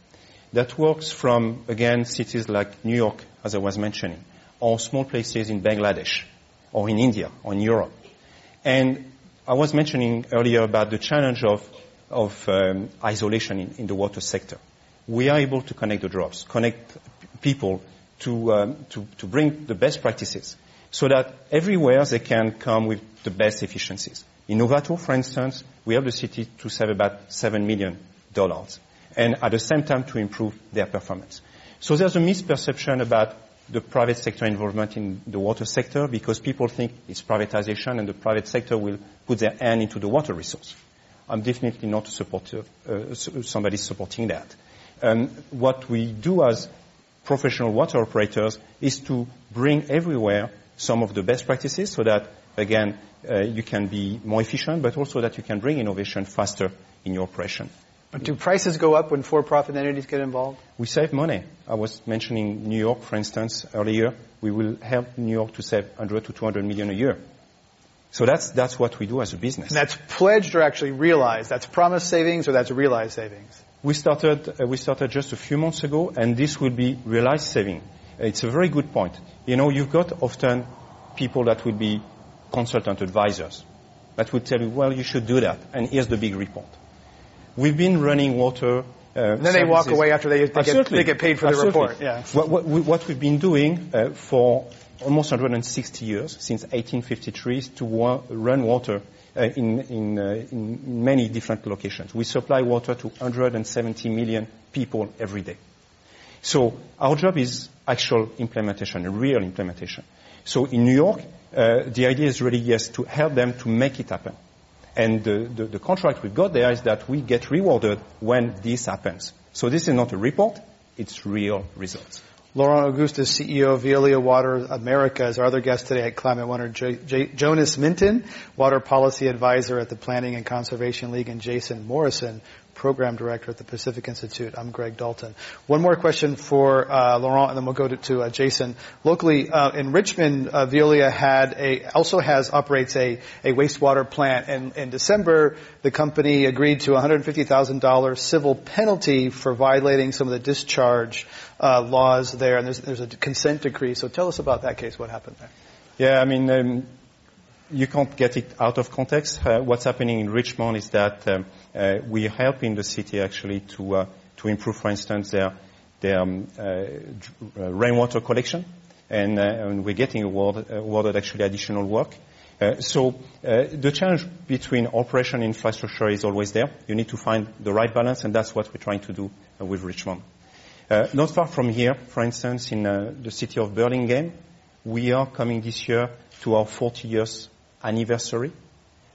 [0.52, 4.18] That works from, again, cities like New York, as I was mentioning,
[4.58, 6.24] or small places in Bangladesh,
[6.72, 7.92] or in India, or in Europe.
[8.64, 9.12] And
[9.46, 11.68] I was mentioning earlier about the challenge of,
[12.10, 14.58] of um, isolation in, in, the water sector.
[15.06, 16.96] We are able to connect the drops, connect
[17.42, 17.80] people
[18.20, 20.56] to, um, to, to bring the best practices
[20.94, 24.24] so that everywhere they can come with the best efficiencies.
[24.46, 27.98] In Novato, for instance, we help the city to save about $7 million
[29.16, 31.40] and at the same time to improve their performance.
[31.80, 33.34] So there's a misperception about
[33.68, 38.14] the private sector involvement in the water sector because people think it's privatization and the
[38.14, 40.76] private sector will put their hand into the water resource.
[41.28, 44.46] I'm definitely not uh, somebody supporting that.
[45.02, 46.68] Um, what we do as
[47.24, 52.98] professional water operators is to bring everywhere some of the best practices so that, again,
[53.28, 56.70] uh, you can be more efficient, but also that you can bring innovation faster
[57.04, 57.70] in your operation.
[58.22, 60.60] Do prices go up when for-profit entities get involved?
[60.78, 61.42] We save money.
[61.66, 64.14] I was mentioning New York, for instance, earlier.
[64.40, 67.18] We will help New York to save 100 to 200 million a year.
[68.12, 69.70] So that's, that's what we do as a business.
[69.70, 71.50] And that's pledged or actually realized?
[71.50, 73.60] That's promised savings or that's realized savings?
[73.82, 77.46] We started, uh, we started just a few months ago and this will be realized
[77.46, 77.82] saving.
[78.18, 79.18] It's a very good point.
[79.46, 80.66] You know, you've got often
[81.16, 82.00] people that will be
[82.52, 83.64] consultant advisors
[84.16, 85.58] that will tell you, well, you should do that.
[85.72, 86.66] And here's the big report.
[87.56, 88.84] We've been running water.
[89.16, 91.66] Uh, and then they walk away after they, they, get, they get, paid for the
[91.66, 92.00] report.
[92.00, 92.22] Yeah.
[92.32, 94.66] What, what, what we've been doing uh, for
[95.02, 99.02] almost 160 years, since 1853, is to wa- run water
[99.36, 102.14] uh, in, in, uh, in, many different locations.
[102.14, 105.56] We supply water to 170 million people every day.
[106.44, 110.04] So our job is actual implementation, real implementation.
[110.44, 111.22] So in New York,
[111.56, 114.36] uh, the idea is really, yes, to help them to make it happen.
[114.94, 118.84] And the, the, the, contract we've got there is that we get rewarded when this
[118.84, 119.32] happens.
[119.54, 120.60] So this is not a report,
[120.98, 122.22] it's real results.
[122.54, 126.46] Laurent Auguste is CEO of Veolia Water America is our other guest today at Climate
[126.46, 126.72] One.
[126.72, 131.88] J- J- Jonas Minton, Water Policy Advisor at the Planning and Conservation League, and Jason
[131.88, 132.42] Morrison,
[132.84, 134.52] Program Director at the Pacific Institute.
[134.58, 135.34] I'm Greg Dalton.
[135.66, 138.76] One more question for uh, Laurent, and then we'll go to, to uh, Jason.
[139.04, 144.48] Locally uh, in Richmond, uh, Veolia had a also has operates a, a wastewater plant,
[144.48, 150.32] and in December the company agreed to a $150,000 civil penalty for violating some of
[150.32, 151.26] the discharge
[151.60, 153.94] uh, laws there, and there's, there's a consent decree.
[153.94, 154.98] So tell us about that case.
[154.98, 155.50] What happened there?
[155.96, 156.50] Yeah, I mean.
[156.50, 156.86] Um,
[157.70, 159.44] you can't get it out of context.
[159.44, 163.60] Uh, what's happening in Richmond is that um, uh, we are helping the city actually
[163.60, 164.06] to uh,
[164.36, 165.56] to improve, for instance, their
[166.00, 168.64] their um, uh, uh, rainwater collection,
[169.08, 172.14] and, uh, and, we're getting award, awarded actually additional work.
[172.80, 176.70] so the challenge between operation and infrastructure is always there.
[176.86, 179.82] You need to find the right balance, and that's what we're trying to do with
[179.82, 180.22] Richmond.
[180.90, 184.32] not far from here, for instance, in the city of Burlingame,
[184.84, 186.10] we are coming this year
[186.42, 187.48] to our 40 years
[187.82, 188.52] anniversary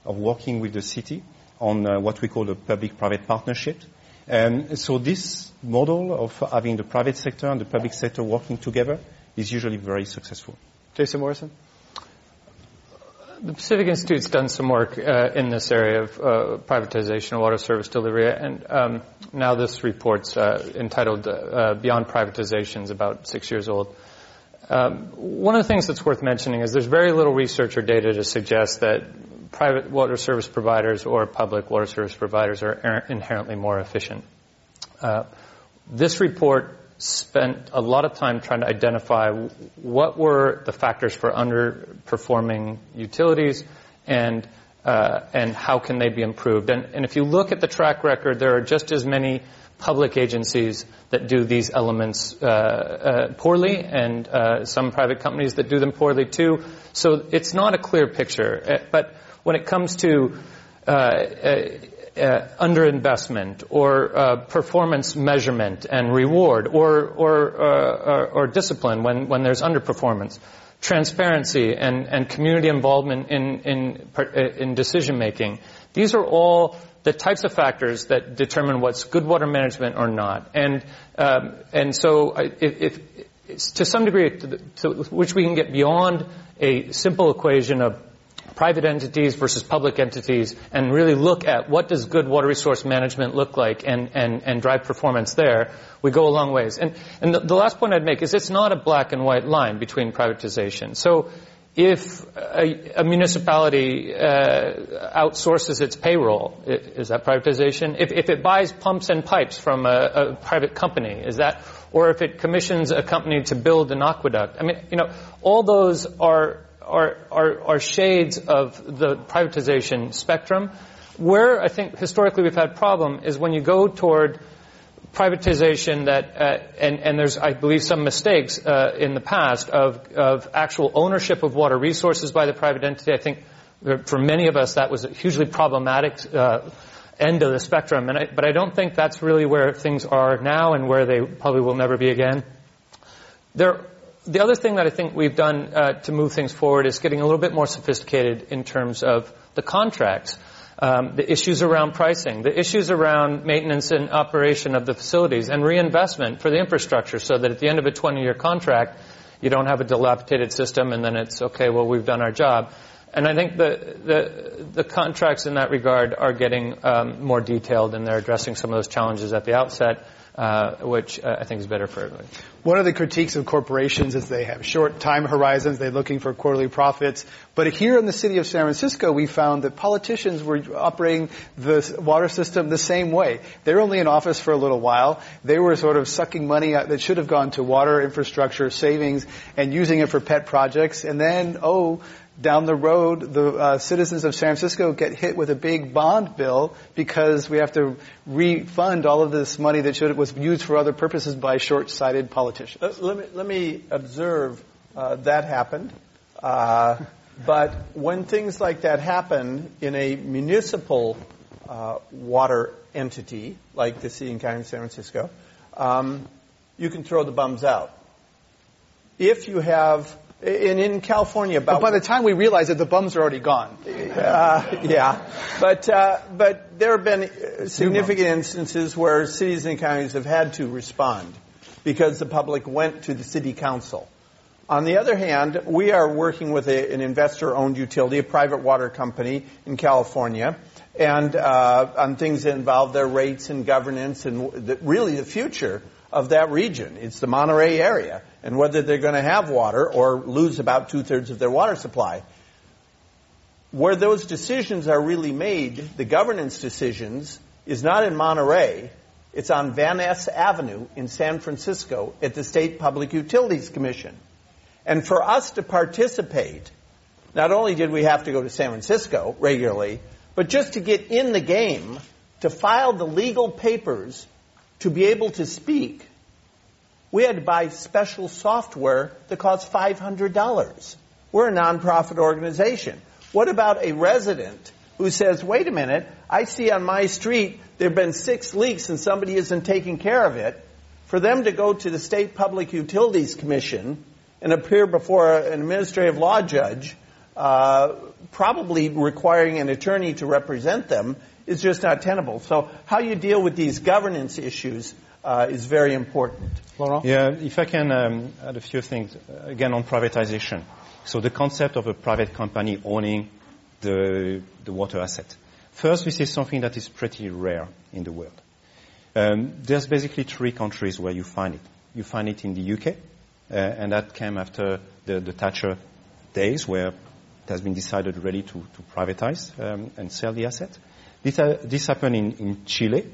[0.04, 1.22] of working with the city
[1.60, 3.80] on uh, what we call a public-private partnership.
[4.28, 8.98] Um, so this model of having the private sector and the public sector working together
[9.36, 10.56] is usually very successful.
[10.94, 11.50] Jason Morrison?
[13.42, 17.56] The Pacific Institute's done some work uh, in this area of uh, privatization of water
[17.56, 23.50] service delivery, and um, now this report's uh, entitled uh, Beyond Privatization is about six
[23.50, 23.96] years old.
[24.68, 28.12] Um, one of the things that's worth mentioning is there's very little research or data
[28.12, 29.04] to suggest that
[29.50, 34.24] private water service providers or public water service providers are inherently more efficient.
[35.00, 35.24] Uh,
[35.90, 39.30] this report spent a lot of time trying to identify
[39.76, 43.64] what were the factors for underperforming utilities
[44.06, 44.46] and
[44.84, 46.70] uh, and how can they be improved.
[46.70, 49.42] And, and if you look at the track record, there are just as many
[49.78, 55.68] public agencies that do these elements uh, uh, poorly, and uh, some private companies that
[55.68, 56.64] do them poorly too.
[56.92, 58.62] So it's not a clear picture.
[58.62, 60.38] Uh, but when it comes to
[60.86, 69.42] uh, uh, underinvestment or performance measurement and reward, or or, or, or discipline when when
[69.42, 70.38] there's underperformance,
[70.80, 74.08] transparency and, and community involvement in in,
[74.58, 75.58] in decision making,
[75.92, 80.50] these are all the types of factors that determine what's good water management or not.
[80.54, 80.84] And
[81.16, 83.00] um, and so if,
[83.48, 86.26] if, to some degree, to, to which we can get beyond
[86.60, 88.00] a simple equation of
[88.60, 93.34] private entities versus public entities and really look at what does good water resource management
[93.34, 96.76] look like and, and, and drive performance there, we go a long ways.
[96.76, 99.46] And, and the, the last point I'd make is it's not a black and white
[99.46, 100.94] line between privatization.
[100.94, 101.30] So
[101.74, 107.96] if a, a municipality uh, outsources its payroll, is that privatization?
[107.98, 112.10] If, if, it buys pumps and pipes from a, a, private company, is that, or
[112.10, 114.58] if it commissions a company to build an aqueduct?
[114.60, 115.08] I mean, you know,
[115.40, 120.70] all those are are, are, are shades of the privatization spectrum.
[121.16, 124.40] Where I think historically we've had problem is when you go toward
[125.12, 130.06] privatization that, uh, and, and, there's, I believe, some mistakes uh, in the past of,
[130.12, 133.12] of actual ownership of water resources by the private entity.
[133.12, 133.44] I think
[134.06, 136.60] for many of us that was a hugely problematic uh,
[137.18, 138.08] end of the spectrum.
[138.10, 141.60] I, but I don't think that's really where things are now and where they probably
[141.60, 142.44] will never be again.
[143.54, 143.80] There,
[144.30, 147.20] the other thing that I think we've done uh, to move things forward is getting
[147.20, 150.38] a little bit more sophisticated in terms of the contracts
[150.80, 155.62] um, the issues around pricing, the issues around maintenance and operation of the facilities, and
[155.62, 158.98] reinvestment for the infrastructure so that at the end of a 20-year contract,
[159.42, 162.72] you don't have a dilapidated system and then it's, okay, well, we've done our job.
[163.12, 167.94] And I think the, the, the contracts in that regard are getting um, more detailed
[167.94, 170.06] and they're addressing some of those challenges at the outset.
[170.36, 172.28] Uh, which uh, I think is better for everybody.
[172.62, 176.32] One of the critiques of corporations is they have short time horizons, they're looking for
[176.32, 177.26] quarterly profits.
[177.56, 181.96] But here in the city of San Francisco, we found that politicians were operating the
[181.98, 183.40] water system the same way.
[183.64, 185.20] They're only in office for a little while.
[185.42, 189.26] They were sort of sucking money that should have gone to water infrastructure savings
[189.56, 191.04] and using it for pet projects.
[191.04, 192.02] And then, oh,
[192.40, 196.36] down the road, the uh, citizens of San Francisco get hit with a big bond
[196.36, 200.76] bill because we have to refund all of this money that should was used for
[200.76, 202.82] other purposes by short-sighted politicians.
[202.82, 204.62] Let, let me, let me observe
[204.96, 205.92] uh, that happened.
[206.42, 207.04] Uh,
[207.44, 211.16] but when things like that happen in a municipal
[211.68, 215.30] uh, water entity, like the City and County of San Francisco,
[215.76, 216.26] um,
[216.78, 217.96] you can throw the bums out.
[219.18, 222.86] If you have and in California, about but by the time we realize that the
[222.86, 223.76] bums are already gone.
[223.86, 225.26] Uh, yeah,
[225.60, 230.66] but uh, but there have been significant instances where cities and counties have had to
[230.66, 231.34] respond
[231.84, 234.08] because the public went to the city council.
[234.68, 238.88] On the other hand, we are working with a, an investor-owned utility, a private water
[238.88, 240.56] company in California,
[240.96, 245.82] and uh, on things that involve their rates and governance and the, really the future
[246.12, 246.96] of that region.
[246.98, 251.02] It's the Monterey area and whether they're going to have water or lose about two
[251.02, 252.22] thirds of their water supply.
[253.70, 258.90] Where those decisions are really made, the governance decisions, is not in Monterey.
[259.32, 264.16] It's on Van Ness Avenue in San Francisco at the State Public Utilities Commission.
[264.84, 266.70] And for us to participate,
[267.34, 270.00] not only did we have to go to San Francisco regularly,
[270.34, 272.00] but just to get in the game,
[272.40, 274.26] to file the legal papers,
[274.80, 276.04] to be able to speak,
[277.12, 280.96] we had to buy special software that cost $500.
[281.32, 283.00] We're a nonprofit organization.
[283.32, 287.88] What about a resident who says, wait a minute, I see on my street there
[287.88, 290.66] have been six leaks and somebody isn't taking care of it?
[291.06, 294.04] For them to go to the State Public Utilities Commission
[294.40, 296.96] and appear before an administrative law judge,
[297.36, 297.94] uh,
[298.30, 302.38] probably requiring an attorney to represent them, is just not tenable.
[302.38, 304.94] So how you deal with these governance issues
[305.24, 306.50] uh, is very important.
[306.78, 307.04] Laurent?
[307.04, 310.62] Yeah, if I can um, add a few things, uh, again, on privatization.
[311.04, 313.28] So the concept of a private company owning
[313.80, 315.34] the, the water asset.
[315.72, 318.40] First, this is something that is pretty rare in the world.
[319.14, 321.60] Um, there's basically three countries where you find it.
[321.94, 322.96] You find it in the UK,
[323.50, 325.76] uh, and that came after the, the Thatcher
[326.32, 330.70] days where it has been decided already to, to privatize um, and sell the asset.
[331.22, 333.06] This, uh, this happened in, in Chile,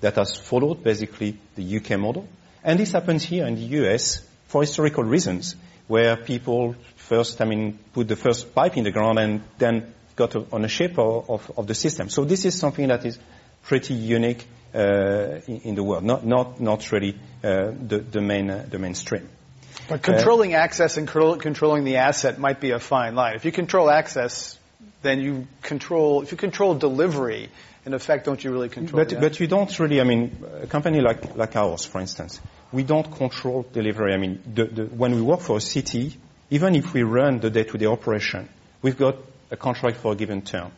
[0.00, 2.28] that has followed basically the UK model.
[2.62, 7.78] And this happens here in the US for historical reasons, where people first, I mean,
[7.92, 11.74] put the first pipe in the ground and then got ownership of, of, of the
[11.74, 12.08] system.
[12.08, 13.18] So this is something that is
[13.62, 18.50] pretty unique uh, in, in, the world, not, not, not really uh, the, the, main,
[18.50, 19.28] uh, the mainstream.
[19.88, 23.36] But controlling access and controlling the asset might be a fine line.
[23.36, 24.58] If you control access,
[25.02, 27.48] then you control, if you control delivery,
[27.84, 31.00] in effect, don't you really control but, but you don't really, I mean, a company
[31.00, 32.40] like, like ours, for instance,
[32.72, 34.12] we don't control delivery.
[34.12, 36.16] I mean, the, the, when we work for a city,
[36.50, 38.48] even if we run the day-to-day operation,
[38.82, 39.16] we've got
[39.50, 40.72] a contract for a given term.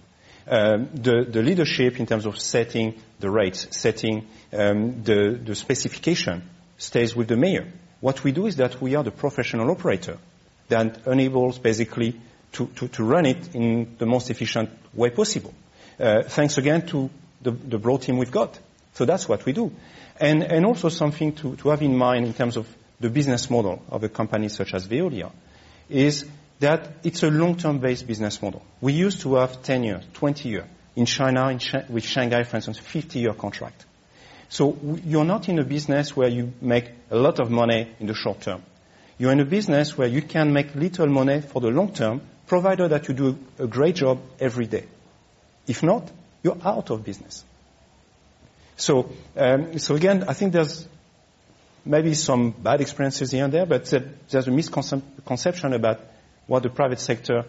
[0.47, 6.49] Um, the, the, leadership in terms of setting the rates, setting um, the, the specification
[6.79, 7.71] stays with the mayor.
[8.01, 10.19] What we do is that we are the professional operator
[10.69, 12.19] that enables basically
[12.53, 15.55] to, to, to run it in the most efficient way possible.
[16.01, 17.11] Uh, thanks again to
[17.43, 18.59] the, the, broad team we've got.
[18.95, 19.71] So that's what we do.
[20.19, 22.67] And, and also something to, to have in mind in terms of
[23.01, 25.31] the business model of a company such as Veolia
[25.89, 26.25] is
[26.61, 28.63] that it's a long-term based business model.
[28.81, 30.65] We used to have 10 years, 20 years.
[30.97, 33.85] In China, in Sh- with Shanghai, for instance, 50-year contract.
[34.49, 38.15] So you're not in a business where you make a lot of money in the
[38.15, 38.63] short term.
[39.19, 42.89] You're in a business where you can make little money for the long term, provided
[42.89, 44.85] that you do a great job every day.
[45.71, 46.11] If not,
[46.43, 47.45] you're out of business.
[48.77, 50.89] So, um, so again, I think there's
[51.85, 53.85] maybe some bad experiences here and there, but
[54.31, 56.01] there's a misconception about
[56.49, 57.45] what the private sector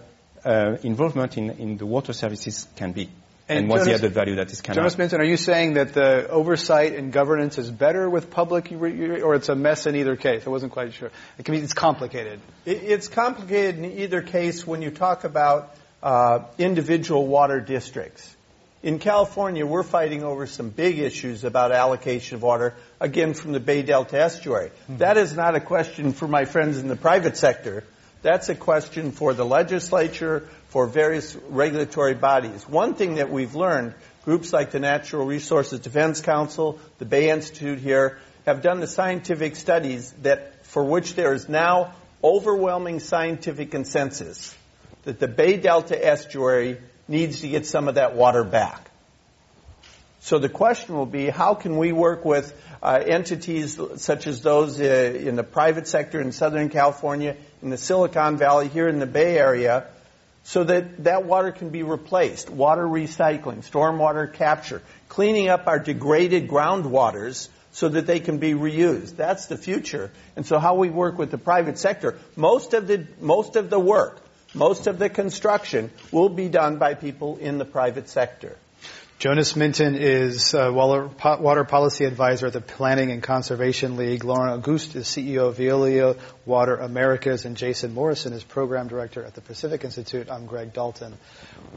[0.45, 3.09] uh, involvement in, in the water services can be.
[3.49, 5.73] And, and what's Jonas, the added value that is can Jonas Minton, are you saying
[5.73, 10.15] that the oversight and governance is better with public, or it's a mess in either
[10.15, 10.45] case?
[10.45, 11.09] I wasn't quite sure.
[11.39, 12.39] It can be, it's complicated.
[12.67, 18.35] It's complicated in either case when you talk about uh, individual water districts.
[18.83, 23.59] In California, we're fighting over some big issues about allocation of water, again from the
[23.59, 24.69] Bay Delta estuary.
[24.69, 24.97] Mm-hmm.
[24.97, 27.83] That is not a question for my friends in the private sector.
[28.23, 32.67] That's a question for the legislature, for various regulatory bodies.
[32.67, 33.93] One thing that we've learned,
[34.25, 39.55] groups like the Natural Resources Defense Council, the Bay Institute here, have done the scientific
[39.55, 41.93] studies that for which there is now
[42.23, 44.55] overwhelming scientific consensus
[45.03, 46.77] that the Bay Delta estuary
[47.07, 48.89] needs to get some of that water back.
[50.21, 54.79] So the question will be, how can we work with uh, entities such as those
[54.79, 59.07] uh, in the private sector in Southern California, in the Silicon Valley, here in the
[59.07, 59.87] Bay Area,
[60.43, 62.51] so that that water can be replaced.
[62.51, 69.15] Water recycling, stormwater capture, cleaning up our degraded groundwaters so that they can be reused.
[69.15, 70.11] That's the future.
[70.35, 73.79] And so how we work with the private sector, most of the, most of the
[73.79, 74.20] work
[74.53, 78.57] most of the construction will be done by people in the private sector.
[79.21, 84.23] Jonas Minton is water policy advisor at the Planning and Conservation League.
[84.23, 89.35] Laurent Auguste is CEO of Veolia Water Americas, and Jason Morrison is program director at
[89.35, 90.27] the Pacific Institute.
[90.31, 91.13] I'm Greg Dalton.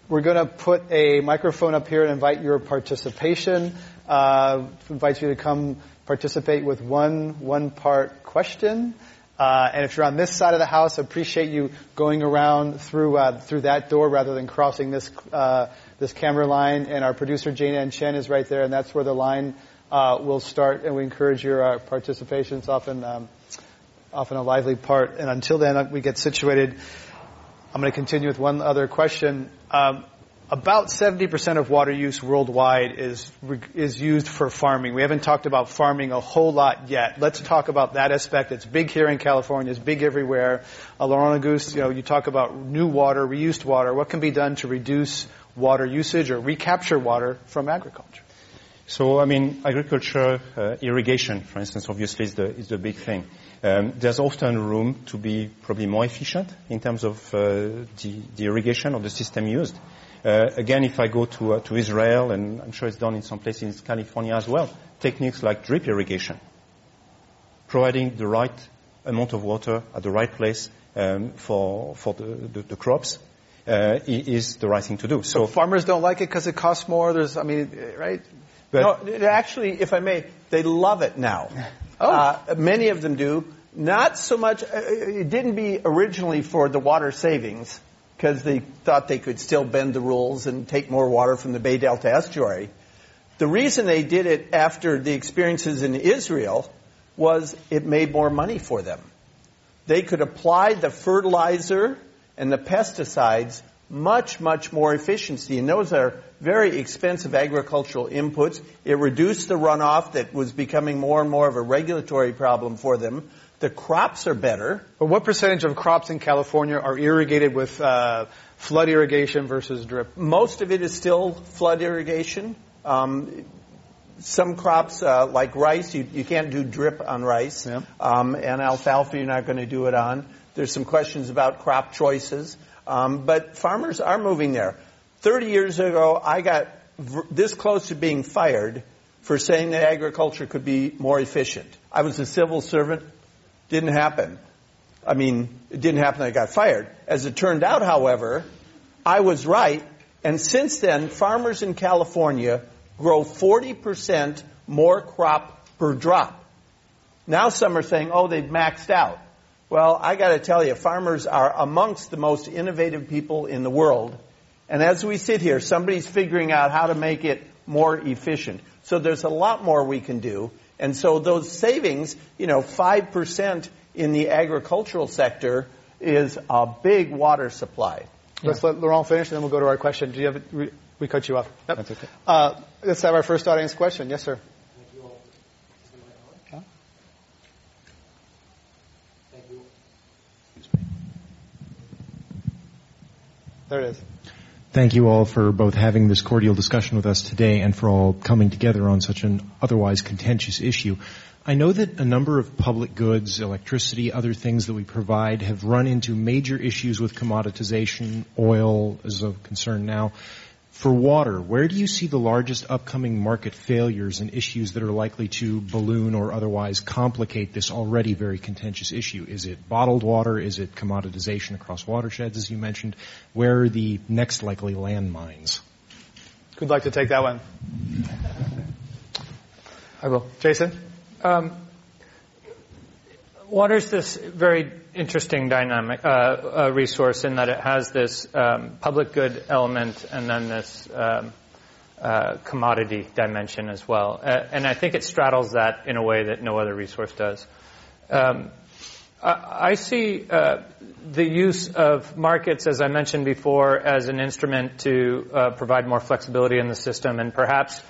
[0.08, 3.74] We're going to put a microphone up here and invite your participation.
[4.08, 8.94] Uh, invite you to come participate with one one part question.
[9.39, 12.80] Uh, and if you're on this side of the house, I appreciate you going around
[12.80, 15.66] through uh, through that door rather than crossing this uh,
[15.99, 16.87] this camera line.
[16.87, 19.55] And our producer Jane Ann Chen is right there, and that's where the line
[19.91, 20.85] uh, will start.
[20.85, 22.59] And we encourage your uh, participation.
[22.59, 23.28] It's often um,
[24.12, 25.16] often a lively part.
[25.18, 26.76] And until then, uh, we get situated.
[27.74, 29.51] I'm going to continue with one other question.
[29.68, 30.05] Um,
[30.51, 33.30] about 70% of water use worldwide is
[33.74, 34.95] is used for farming.
[34.95, 37.18] We haven't talked about farming a whole lot yet.
[37.18, 38.53] Let's talk about that aspect.
[38.53, 39.70] It's big here in California.
[39.70, 40.64] It's big everywhere.
[41.01, 43.95] Uh, Laurent Auguste, you know, you talk about new water, reused water.
[43.95, 45.26] What can be done to reduce
[45.57, 48.22] water usage or recapture water from agriculture?
[48.86, 53.24] So, I mean, agriculture, uh, irrigation, for instance, obviously is the, is the big thing.
[53.62, 58.45] Um, there's often room to be probably more efficient in terms of uh, the, the
[58.45, 59.74] irrigation or the system used.
[60.24, 63.20] Uh, again, if I go to, uh, to Israel, and I'm sure it's done in
[63.20, 66.40] some places in California as well, techniques like drip irrigation,
[67.68, 68.68] providing the right
[69.04, 73.18] amount of water at the right place um, for, for the, the, the crops,
[73.66, 75.22] uh, is the right thing to do.
[75.22, 77.12] So, so farmers don't like it because it costs more.
[77.12, 78.22] There's, I mean, right?
[78.70, 81.50] But no, actually, if I may, they love it now.
[81.50, 81.60] Oh.
[82.00, 83.44] Uh, many of them do.
[83.72, 84.64] Not so much.
[84.64, 87.80] Uh, it didn't be originally for the water savings
[88.16, 91.60] because they thought they could still bend the rules and take more water from the
[91.60, 92.70] Bay Delta estuary.
[93.38, 96.70] The reason they did it after the experiences in Israel
[97.16, 99.00] was it made more money for them.
[99.86, 101.98] They could apply the fertilizer
[102.36, 105.58] and the pesticides much, much more efficiency.
[105.58, 108.60] And those are very expensive agricultural inputs.
[108.84, 112.96] It reduced the runoff that was becoming more and more of a regulatory problem for
[112.96, 113.28] them.
[113.64, 114.84] The crops are better.
[114.98, 118.26] But what percentage of crops in California are irrigated with uh,
[118.58, 120.18] flood irrigation versus drip?
[120.18, 122.56] Most of it is still flood irrigation.
[122.84, 123.46] Um,
[124.18, 127.80] some crops uh, like rice, you, you, can't do drip on rice, yeah.
[127.98, 130.26] um, and alfalfa you're not going to do it on.
[130.54, 134.78] There's some questions about crop choices, um, but farmers are moving there.
[135.20, 138.82] Thirty years ago, I got v- this close to being fired
[139.22, 141.74] for saying that agriculture could be more efficient.
[141.90, 143.02] I was a civil servant
[143.68, 144.38] didn't happen.
[145.06, 146.88] I mean, it didn't happen that I got fired.
[147.06, 148.44] As it turned out, however,
[149.04, 149.82] I was right.
[150.22, 152.62] And since then, farmers in California
[152.98, 156.42] grow 40% more crop per drop.
[157.26, 159.18] Now some are saying, oh, they've maxed out.
[159.70, 163.70] Well, I got to tell you, farmers are amongst the most innovative people in the
[163.70, 164.16] world.
[164.68, 168.60] And as we sit here, somebody's figuring out how to make it more efficient.
[168.84, 170.50] So there's a lot more we can do.
[170.78, 175.68] And so those savings, you know, 5% in the agricultural sector
[176.00, 178.06] is a big water supply.
[178.42, 180.12] Let's let Laurent finish, and then we'll go to our question.
[180.12, 180.52] Do you have?
[180.52, 181.50] We, we cut you off.
[181.68, 181.76] Yep.
[181.78, 182.08] That's okay.
[182.26, 184.10] Uh, let's have our first audience question.
[184.10, 184.38] Yes, sir.
[193.70, 194.00] There it is.
[194.74, 198.12] Thank you all for both having this cordial discussion with us today and for all
[198.12, 200.96] coming together on such an otherwise contentious issue.
[201.46, 205.62] I know that a number of public goods, electricity, other things that we provide have
[205.62, 208.24] run into major issues with commoditization.
[208.36, 210.12] Oil is a concern now.
[210.74, 214.90] For water, where do you see the largest upcoming market failures and issues that are
[214.90, 219.24] likely to balloon or otherwise complicate this already very contentious issue?
[219.26, 220.36] Is it bottled water?
[220.36, 222.96] Is it commoditization across watersheds, as you mentioned?
[223.34, 225.60] Where are the next likely landmines?
[226.58, 227.40] Who'd like to take that one?
[230.02, 230.26] I will.
[230.40, 230.72] Jason?
[231.22, 231.52] Um,
[233.70, 239.12] is this very interesting dynamic uh, uh, resource in that it has this um, public
[239.12, 241.32] good element and then this um,
[242.01, 244.20] uh, commodity dimension as well.
[244.22, 247.47] Uh, and I think it straddles that in a way that no other resource does.
[248.11, 248.51] Um,
[249.22, 250.62] I, I, see uh,
[251.11, 256.01] the use of markets, as I mentioned before, as an instrument to uh, provide more
[256.01, 257.80] flexibility in the system and perhaps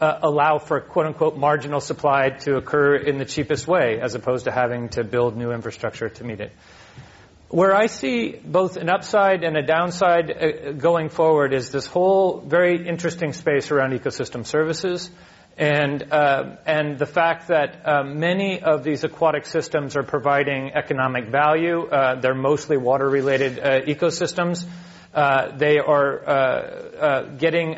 [0.00, 4.44] uh, allow for quote unquote marginal supply to occur in the cheapest way as opposed
[4.44, 6.52] to having to build new infrastructure to meet it.
[7.48, 12.40] Where I see both an upside and a downside uh, going forward is this whole
[12.40, 15.10] very interesting space around ecosystem services
[15.56, 21.28] and uh, and the fact that uh, many of these aquatic systems are providing economic
[21.28, 21.86] value.
[21.86, 24.64] Uh, they're mostly water-related uh, ecosystems.
[25.12, 27.76] Uh, they are uh, uh, getting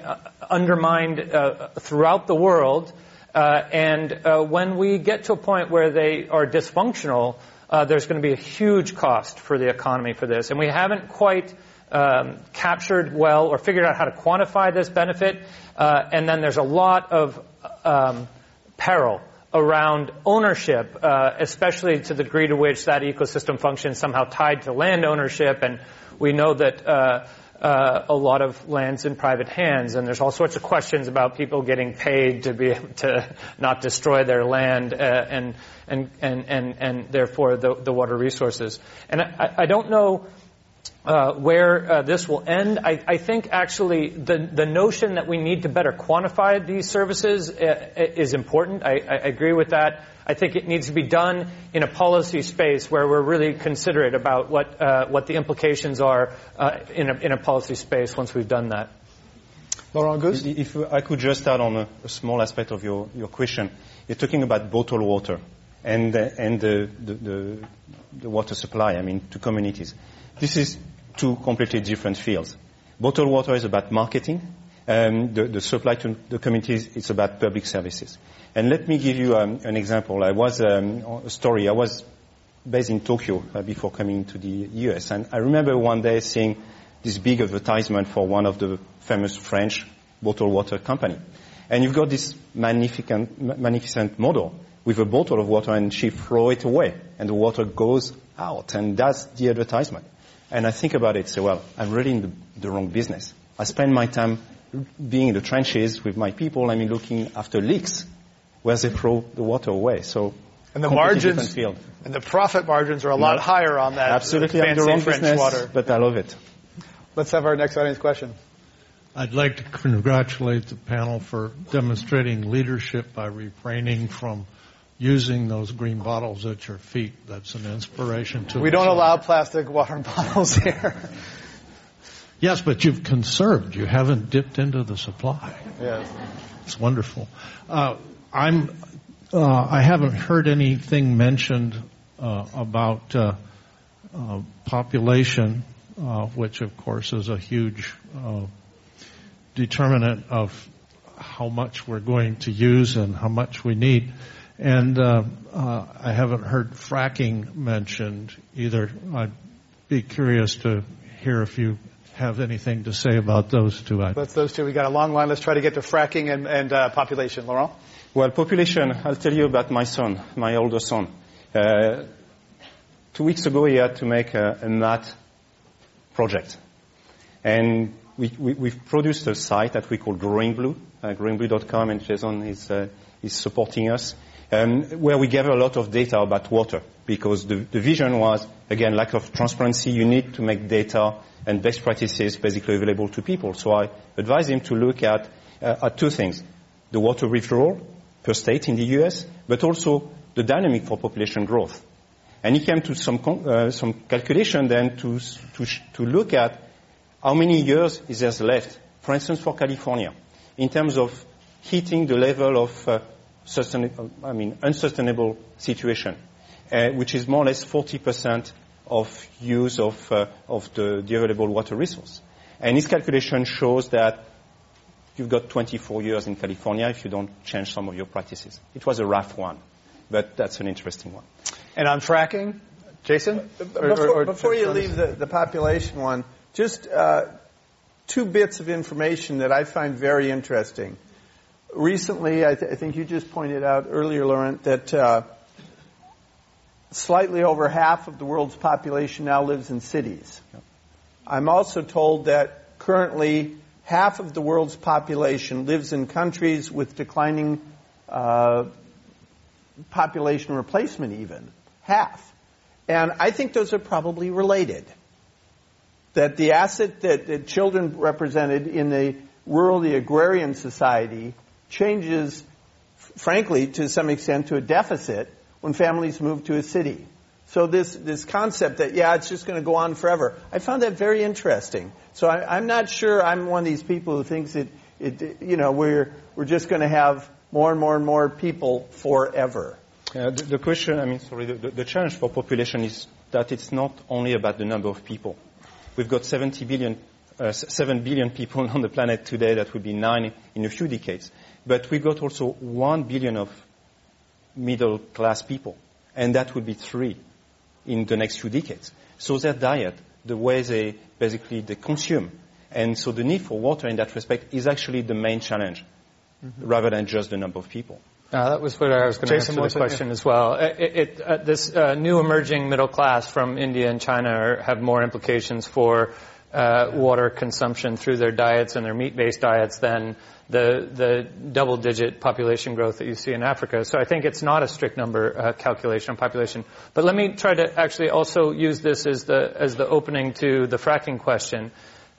[0.51, 1.33] undermined
[1.79, 2.93] throughout the world.
[3.35, 4.21] and
[4.51, 7.37] when we get to a point where they are dysfunctional,
[7.71, 10.51] there's going to be a huge cost for the economy for this.
[10.51, 11.55] And we haven't quite
[11.93, 15.43] um, captured well or figured out how to quantify this benefit.
[15.77, 17.45] and then there's a lot of
[17.85, 18.29] um,
[18.77, 19.21] peril
[19.53, 24.63] around ownership, uh, especially to the degree to which that ecosystem function is somehow tied
[24.63, 25.81] to land ownership and
[26.19, 27.27] we know that uh,
[27.61, 31.37] uh, a lot of land's in private hands, and there's all sorts of questions about
[31.37, 35.55] people getting paid to be to not destroy their land uh, and,
[35.87, 38.81] and, and, and, and therefore the, the water resources.
[39.09, 40.27] And I, I don't know
[41.05, 42.79] uh, where uh, this will end.
[42.85, 47.51] I, I, think actually the, the notion that we need to better quantify these services
[47.51, 48.85] uh, is important.
[48.85, 50.05] I, I, agree with that.
[50.27, 54.15] I think it needs to be done in a policy space where we're really considerate
[54.15, 58.35] about what uh, what the implications are uh, in a, in a policy space once
[58.35, 58.91] we've done that.
[59.93, 60.47] Laurent Auguste?
[60.47, 63.71] If I could just add on a, a, small aspect of your, your question.
[64.07, 65.41] You're talking about bottled water
[65.83, 67.59] and, and the, the,
[68.13, 69.95] the water supply, I mean, to communities.
[70.41, 70.79] This is
[71.19, 72.57] two completely different fields.
[72.99, 74.41] Bottled water is about marketing.
[74.89, 78.17] Um, the, the, supply to the communities is about public services.
[78.55, 80.25] And let me give you um, an example.
[80.25, 81.69] I was um, a story.
[81.69, 82.03] I was
[82.69, 84.49] based in Tokyo uh, before coming to the
[84.89, 86.57] US, and I remember one day seeing
[87.03, 89.87] this big advertisement for one of the famous French
[90.23, 91.19] bottled water company.
[91.69, 96.49] And you've got this magnificent, magnificent model with a bottle of water and she throw
[96.49, 100.07] it away and the water goes out and that's the advertisement.
[100.51, 102.31] And I think about it, say, well, I'm really in the,
[102.61, 103.33] the wrong business.
[103.59, 104.39] I spend my time
[105.09, 108.07] being in the trenches with my people, I mean, looking after leaks
[108.63, 110.03] where they throw the water away.
[110.03, 110.35] So,
[110.75, 114.11] and the margins and the profit margins are a lot higher on that.
[114.13, 115.71] Absolutely, fancy I'm the wrong French business, water.
[115.73, 116.35] but I love it.
[117.17, 118.35] Let's have our next audience question.
[119.17, 124.47] I'd like to congratulate the panel for demonstrating leadership by refraining from
[125.01, 127.27] using those green bottles at your feet.
[127.27, 130.95] That's an inspiration to We don't allow plastic water bottles here.
[132.39, 133.75] Yes, but you've conserved.
[133.75, 135.59] You haven't dipped into the supply.
[135.81, 136.11] Yes.
[136.65, 137.29] It's wonderful.
[137.69, 137.97] Uh,
[138.33, 138.77] I'm.
[139.33, 141.81] Uh, I haven't heard anything mentioned
[142.19, 143.35] uh, about uh,
[144.15, 145.65] uh, population,
[145.99, 147.95] uh, which of course is a huge
[149.55, 150.69] determinant of
[151.17, 154.13] how much we're going to use and how much we need.
[154.61, 155.23] And uh,
[155.55, 158.91] uh, I haven't heard fracking mentioned either.
[159.15, 159.33] I'd
[159.89, 160.85] be curious to
[161.23, 161.79] hear if you
[162.17, 164.17] have anything to say about those two items.
[164.17, 164.67] That's those two.
[164.67, 165.31] We got a long line.
[165.31, 167.47] Let's try to get to fracking and, and uh, population.
[167.47, 167.71] Laurent?
[168.13, 171.09] Well, population, I'll tell you about my son, my older son.
[171.55, 172.05] Uh,
[173.15, 175.17] two weeks ago, he had to make a, a math
[176.13, 176.59] project.
[177.43, 182.05] And we, we, we've produced a site that we call Growing Blue, uh, growingblue.com, and
[182.05, 182.89] Jason is, uh,
[183.23, 184.15] is supporting us
[184.53, 188.47] um, where we gather a lot of data about water because the, the, vision was,
[188.69, 189.91] again, lack of transparency.
[189.91, 193.55] You need to make data and best practices basically available to people.
[193.55, 195.29] So I advised him to look at,
[195.63, 196.43] uh, at two things.
[196.91, 197.81] The water withdrawal
[198.23, 201.85] per state in the US, but also the dynamic for population growth.
[202.43, 206.63] And he came to some, uh, some calculation then to, to, to look at
[207.23, 210.15] how many years is there left, for instance, for California,
[210.57, 211.25] in terms of
[211.63, 213.01] hitting the level of uh,
[213.59, 216.17] I mean, unsustainable situation,
[216.71, 218.53] uh, which is more or less 40%
[218.87, 222.21] of use of, uh, of the, the available water resource.
[222.61, 224.25] And his calculation shows that
[225.17, 228.61] you've got 24 years in California if you don't change some of your practices.
[228.75, 229.59] It was a rough one,
[230.11, 231.25] but that's an interesting one.
[231.77, 232.61] And on fracking,
[233.05, 233.49] Jason?
[233.59, 237.27] Before, or, or, before you leave the, the population one, just uh,
[238.07, 240.97] two bits of information that I find very interesting.
[241.75, 245.23] Recently, I, th- I think you just pointed out earlier, Laurent, that uh,
[246.91, 250.41] slightly over half of the world's population now lives in cities.
[250.53, 250.63] Yep.
[251.27, 257.61] I'm also told that currently half of the world's population lives in countries with declining
[258.09, 258.65] uh,
[259.91, 261.53] population replacement, even
[261.83, 262.21] half.
[262.89, 264.85] And I think those are probably related.
[266.15, 269.15] That the asset that, that children represented in the
[269.47, 271.35] rural, the agrarian society
[271.71, 272.45] changes,
[273.17, 277.07] frankly, to some extent to a deficit when families move to a city.
[277.47, 280.83] So this, this concept that, yeah, it's just going to go on forever, I found
[280.83, 281.91] that very interesting.
[282.13, 284.69] So I, am not sure I'm one of these people who thinks that,
[285.01, 288.87] it you know, we're, we're just going to have more and more and more people
[288.91, 289.77] forever.
[290.15, 293.73] Uh, the, the, question, I mean, sorry, the, the, challenge for population is that it's
[293.73, 295.37] not only about the number of people.
[295.97, 296.99] We've got 70 billion,
[297.39, 299.55] uh, 7 billion people on the planet today.
[299.55, 301.31] That would be 9 in a few decades.
[301.67, 303.51] But we've got also 1 billion of
[304.57, 305.77] middle class people,
[306.17, 307.17] and that would be three
[307.87, 308.93] in the next few decades.
[309.19, 309.95] So their diet,
[310.25, 312.31] the way they basically they consume,
[312.71, 315.85] and so the need for water in that respect is actually the main challenge,
[316.45, 316.67] mm-hmm.
[316.67, 318.01] rather than just the number of people.
[318.33, 320.13] Uh, that was what I was going to answer the question yeah.
[320.13, 320.55] as well.
[320.55, 324.81] It, it, uh, this uh, new emerging middle class from India and China are, have
[324.81, 326.13] more implications for
[326.53, 330.17] uh, water consumption through their diets and their meat-based diets than
[330.49, 331.23] the, the
[331.53, 333.85] double-digit population growth that you see in Africa.
[333.85, 336.65] So I think it's not a strict number uh, calculation on population.
[336.93, 340.67] But let me try to actually also use this as the as the opening to
[340.67, 341.71] the fracking question.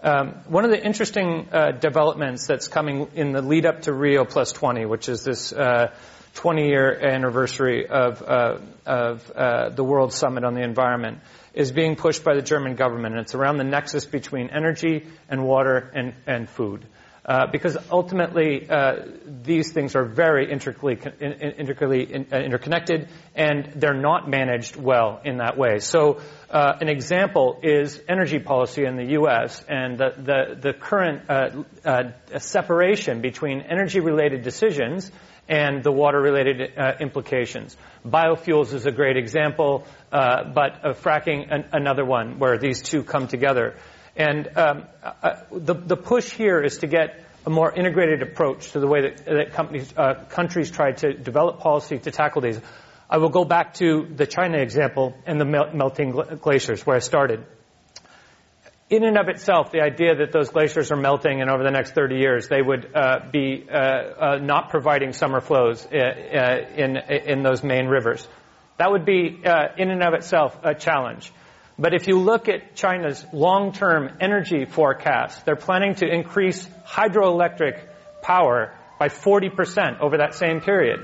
[0.03, 4.25] Um, one of the interesting uh, developments that's coming in the lead up to Rio
[4.25, 10.43] Plus 20, which is this 20-year uh, anniversary of, uh, of uh, the World Summit
[10.43, 11.19] on the Environment,
[11.54, 13.16] is being pushed by the German government.
[13.16, 16.86] And it's around the nexus between energy and water and, and food.
[17.24, 18.95] Uh, because ultimately uh,
[19.43, 25.38] these things are very intricately, intricately in, uh, interconnected and they're not managed well in
[25.38, 25.78] that way.
[25.78, 29.64] So uh, an example is energy policy in the U.S.
[29.70, 35.12] and the, the, the current uh, separation between energy-related decisions
[35.52, 37.76] and the water-related implications.
[38.08, 43.76] Biofuels is a great example, but fracking an, another one where these two come together.
[44.16, 48.80] And um, uh, the, the push here is to get a more integrated approach to
[48.80, 52.60] the way that, that companies, uh, countries try to develop policy to tackle these.
[53.10, 57.45] I will go back to the China example and the melting glaciers where I started.
[58.91, 61.93] In and of itself, the idea that those glaciers are melting and over the next
[61.95, 67.41] 30 years they would uh, be uh, uh not providing summer flows uh, in, in
[67.41, 68.27] those main rivers,
[68.77, 69.39] that would be
[69.77, 71.31] in and of itself a challenge.
[71.79, 77.79] But if you look at China's long-term energy forecast, they're planning to increase hydroelectric
[78.21, 80.99] power by 40% over that same period.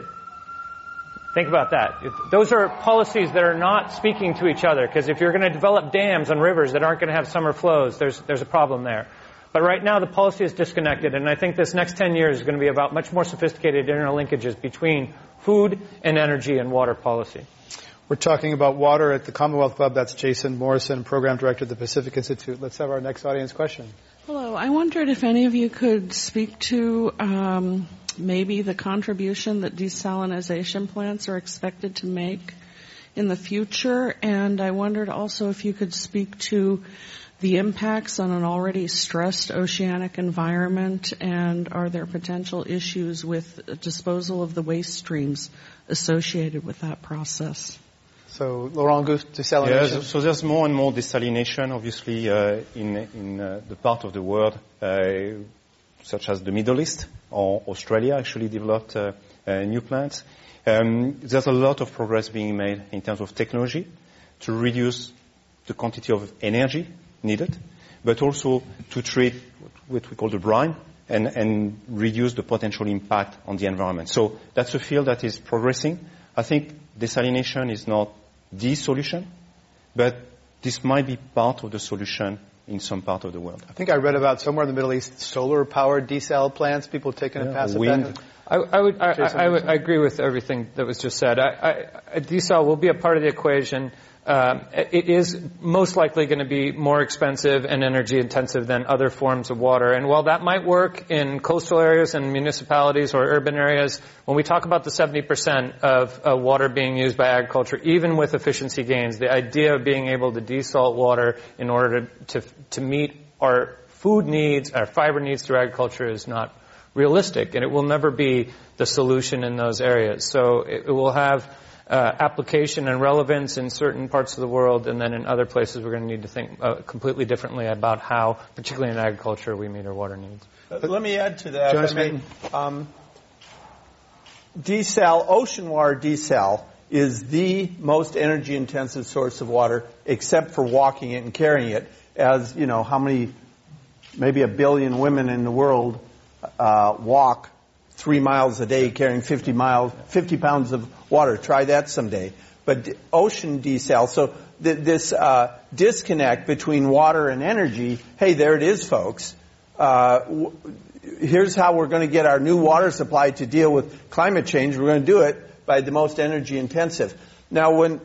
[1.38, 2.02] Think about that.
[2.32, 5.52] Those are policies that are not speaking to each other because if you're going to
[5.52, 8.84] develop dams on rivers that aren't going to have summer flows, there's, there's a problem
[8.84, 9.08] there.
[9.54, 12.44] But right now the policy is disconnected and I think this next 10 years is
[12.44, 17.46] going to be about much more sophisticated interlinkages between food and energy and water policy.
[18.10, 19.94] We're talking about water at the Commonwealth Club.
[19.94, 22.60] That's Jason Morrison, Program Director at the Pacific Institute.
[22.60, 23.88] Let's have our next audience question.
[24.26, 24.56] Hello.
[24.56, 27.88] I wondered if any of you could speak to um,
[28.18, 32.54] maybe the contribution that desalination plants are expected to make
[33.16, 34.16] in the future.
[34.22, 36.84] And I wondered also if you could speak to
[37.40, 44.42] the impacts on an already stressed oceanic environment and are there potential issues with disposal
[44.42, 45.50] of the waste streams
[45.88, 47.78] associated with that process?
[48.30, 49.94] So Laurent goes desalination.
[49.94, 54.14] Yeah, so there's more and more desalination, obviously, uh, in, in uh, the part of
[54.14, 55.00] the world, uh,
[56.04, 59.12] such as the Middle East or Australia actually developed uh,
[59.46, 60.24] uh, new plants.
[60.66, 63.88] Um, there's a lot of progress being made in terms of technology
[64.42, 65.12] to reduce
[65.66, 66.88] the quantity of energy
[67.24, 67.56] needed,
[68.04, 69.36] but also to treat
[69.88, 70.76] what we call the brine
[71.10, 74.10] and, and reduce the potential impact on the environment.
[74.10, 76.00] So that's a field that is progressing.
[76.36, 78.14] I think desalination is not
[78.52, 79.28] the solution,
[79.96, 80.18] but
[80.62, 83.64] this might be part of the solution in some part of the world.
[83.70, 86.88] I think I read about somewhere in the Middle East solar-powered desal plants.
[86.88, 88.20] People taking Yeah, a pass at that.
[88.50, 89.02] I, I would.
[89.02, 91.40] I, I, I, would, I agree with everything that was just said.
[91.40, 93.92] I, I, desal will be a part of the equation.
[94.28, 99.10] Um, it is most likely going to be more expensive and energy intensive than other
[99.10, 99.94] forms of water.
[99.94, 104.44] And while that might work in coastal areas and municipalities or urban areas, when we
[104.44, 109.18] talk about the 70% of uh, water being used by agriculture, even with efficiency gains,
[109.18, 113.78] the idea of being able to desalt water in order to, to, to meet our
[113.88, 116.54] food needs, our fiber needs through agriculture is not
[116.94, 120.30] realistic, and it will never be the solution in those areas.
[120.30, 121.48] So it, it will have
[121.90, 125.84] uh, application and relevance in certain parts of the world, and then in other places
[125.84, 129.68] we're going to need to think uh, completely differently about how, particularly in agriculture, we
[129.68, 130.46] meet our water needs.
[130.70, 131.74] Let me add to that.
[131.74, 132.22] Jonas I mean,
[132.54, 132.88] um,
[134.60, 141.12] desal, ocean water desal is the most energy intensive source of water except for walking
[141.12, 143.34] it and carrying it as, you know, how many,
[144.18, 146.00] maybe a billion women in the world
[146.60, 147.50] uh, walk
[147.98, 151.36] three miles a day carrying 50 miles, 50 pounds of water.
[151.36, 152.32] Try that someday.
[152.64, 154.34] But ocean desal, so
[154.64, 159.36] th- this uh, disconnect between water and energy, hey, there it is, folks.
[159.80, 160.54] Uh, w-
[161.20, 164.78] here's how we're going to get our new water supply to deal with climate change.
[164.78, 167.20] We're going to do it by the most energy intensive.
[167.50, 168.02] Now, when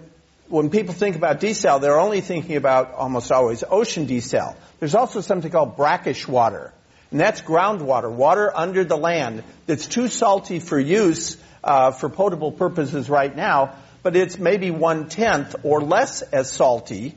[0.48, 4.54] when people think about desal, they're only thinking about almost always ocean desal.
[4.80, 6.72] There's also something called brackish water,
[7.12, 12.50] and that's groundwater, water under the land that's too salty for use uh, for potable
[12.50, 17.14] purposes right now, but it's maybe one tenth or less as salty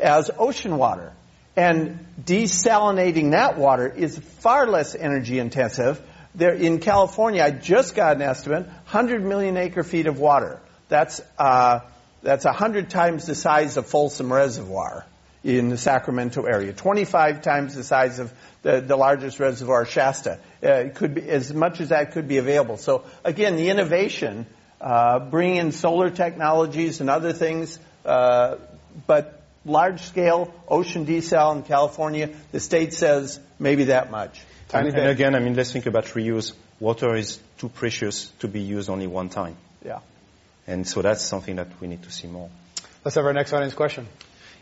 [0.00, 1.12] as ocean water.
[1.54, 6.02] And desalinating that water is far less energy intensive.
[6.34, 10.60] There in California, I just got an estimate: 100 million acre feet of water.
[10.88, 11.80] That's uh,
[12.22, 15.06] that's 100 times the size of Folsom Reservoir
[15.46, 16.72] in the Sacramento area.
[16.72, 18.32] 25 times the size of
[18.62, 20.40] the, the largest reservoir, Shasta.
[20.62, 22.76] Uh, it could be as much as that could be available.
[22.78, 24.46] So again, the innovation,
[24.80, 28.56] uh, bringing in solar technologies and other things, uh,
[29.06, 34.42] but large scale ocean desal in California, the state says maybe that much.
[34.74, 36.54] And, and again, I mean, let's think about reuse.
[36.80, 39.56] Water is too precious to be used only one time.
[39.84, 40.00] Yeah.
[40.66, 42.50] And so that's something that we need to see more.
[43.04, 44.08] Let's have our next audience question.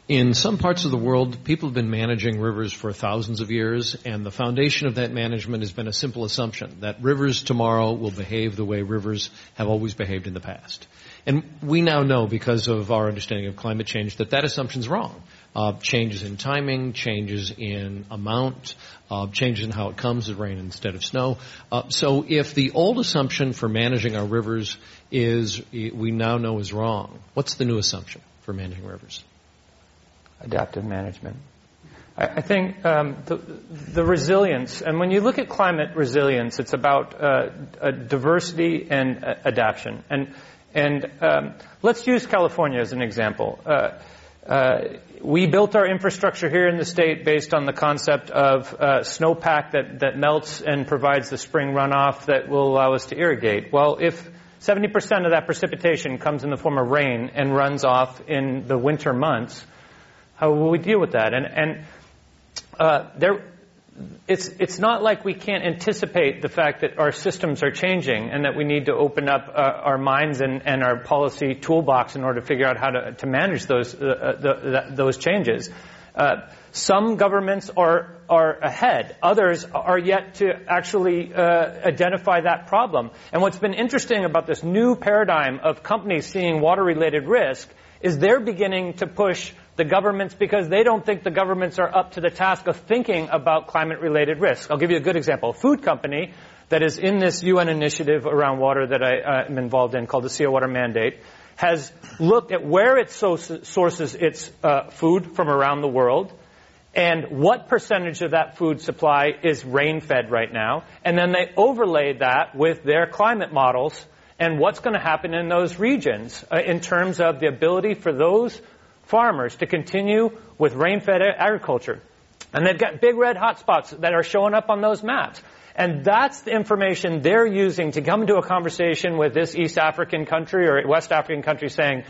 [0.07, 3.97] In some parts of the world, people have been managing rivers for thousands of years,
[4.05, 8.11] and the foundation of that management has been a simple assumption that rivers tomorrow will
[8.11, 10.87] behave the way rivers have always behaved in the past.
[11.25, 14.89] And we now know, because of our understanding of climate change, that that assumption is
[14.89, 15.23] wrong.
[15.57, 18.75] Uh, changes in timing, changes in amount,
[19.11, 21.39] uh, changes in how it comes as rain instead of snow.
[21.73, 24.77] Uh, so if the old assumption for managing our rivers
[25.11, 29.25] is we now know is wrong, what's the new assumption for managing rivers?
[30.45, 31.37] Adaptive management.
[32.17, 36.73] I, I think um, the, the, resilience, and when you look at climate resilience, it's
[36.73, 40.05] about uh, diversity and uh, adaptation.
[40.11, 40.35] And
[40.75, 43.61] and um, let's use California as an example.
[43.65, 43.91] Uh,
[44.45, 44.81] uh,
[45.23, 49.71] we built our infrastructure here in the state based on the concept of uh, snowpack
[49.71, 53.73] that, that melts and provides the spring runoff that will allow us to irrigate.
[53.73, 54.29] Well, if
[54.61, 58.77] 70% of that precipitation comes in the form of rain and runs off in the
[58.77, 59.65] winter months,
[60.37, 61.33] how will we deal with that?
[61.33, 61.85] And, and
[62.79, 63.45] uh, there,
[64.27, 68.45] it's, it's not like we can't anticipate the fact that our systems are changing and
[68.45, 72.25] that we need to open up uh, our minds and, and, our policy toolbox in
[72.25, 75.71] order to figure out how to, to manage those, uh, the, the, those changes.
[76.15, 79.17] Uh, some governments are, are ahead.
[79.23, 83.11] Others are yet to actually uh, identify that problem.
[83.33, 87.69] And what's been interesting about this new paradigm of companies seeing water-related risk
[88.01, 92.13] is they're beginning to push the governments because they don't think the governments are up
[92.13, 94.71] to the task of thinking about climate related risks.
[94.71, 95.51] I'll give you a good example.
[95.51, 96.33] A food company
[96.69, 100.25] that is in this UN initiative around water that I uh, am involved in called
[100.25, 101.21] the CEO Water Mandate
[101.57, 106.33] has looked at where it sources its uh, food from around the world
[106.95, 110.85] and what percentage of that food supply is rain fed right now.
[111.05, 114.07] And then they overlay that with their climate models
[114.39, 118.13] and what's going to happen in those regions uh, in terms of the ability for
[118.13, 118.61] those
[119.07, 122.01] farmers to continue with rain-fed agriculture.
[122.53, 125.43] And they've got big red hotspots that are showing up on those maps.
[125.77, 130.25] And that's the information they're using to come into a conversation with this East African
[130.25, 132.05] country or West African country saying,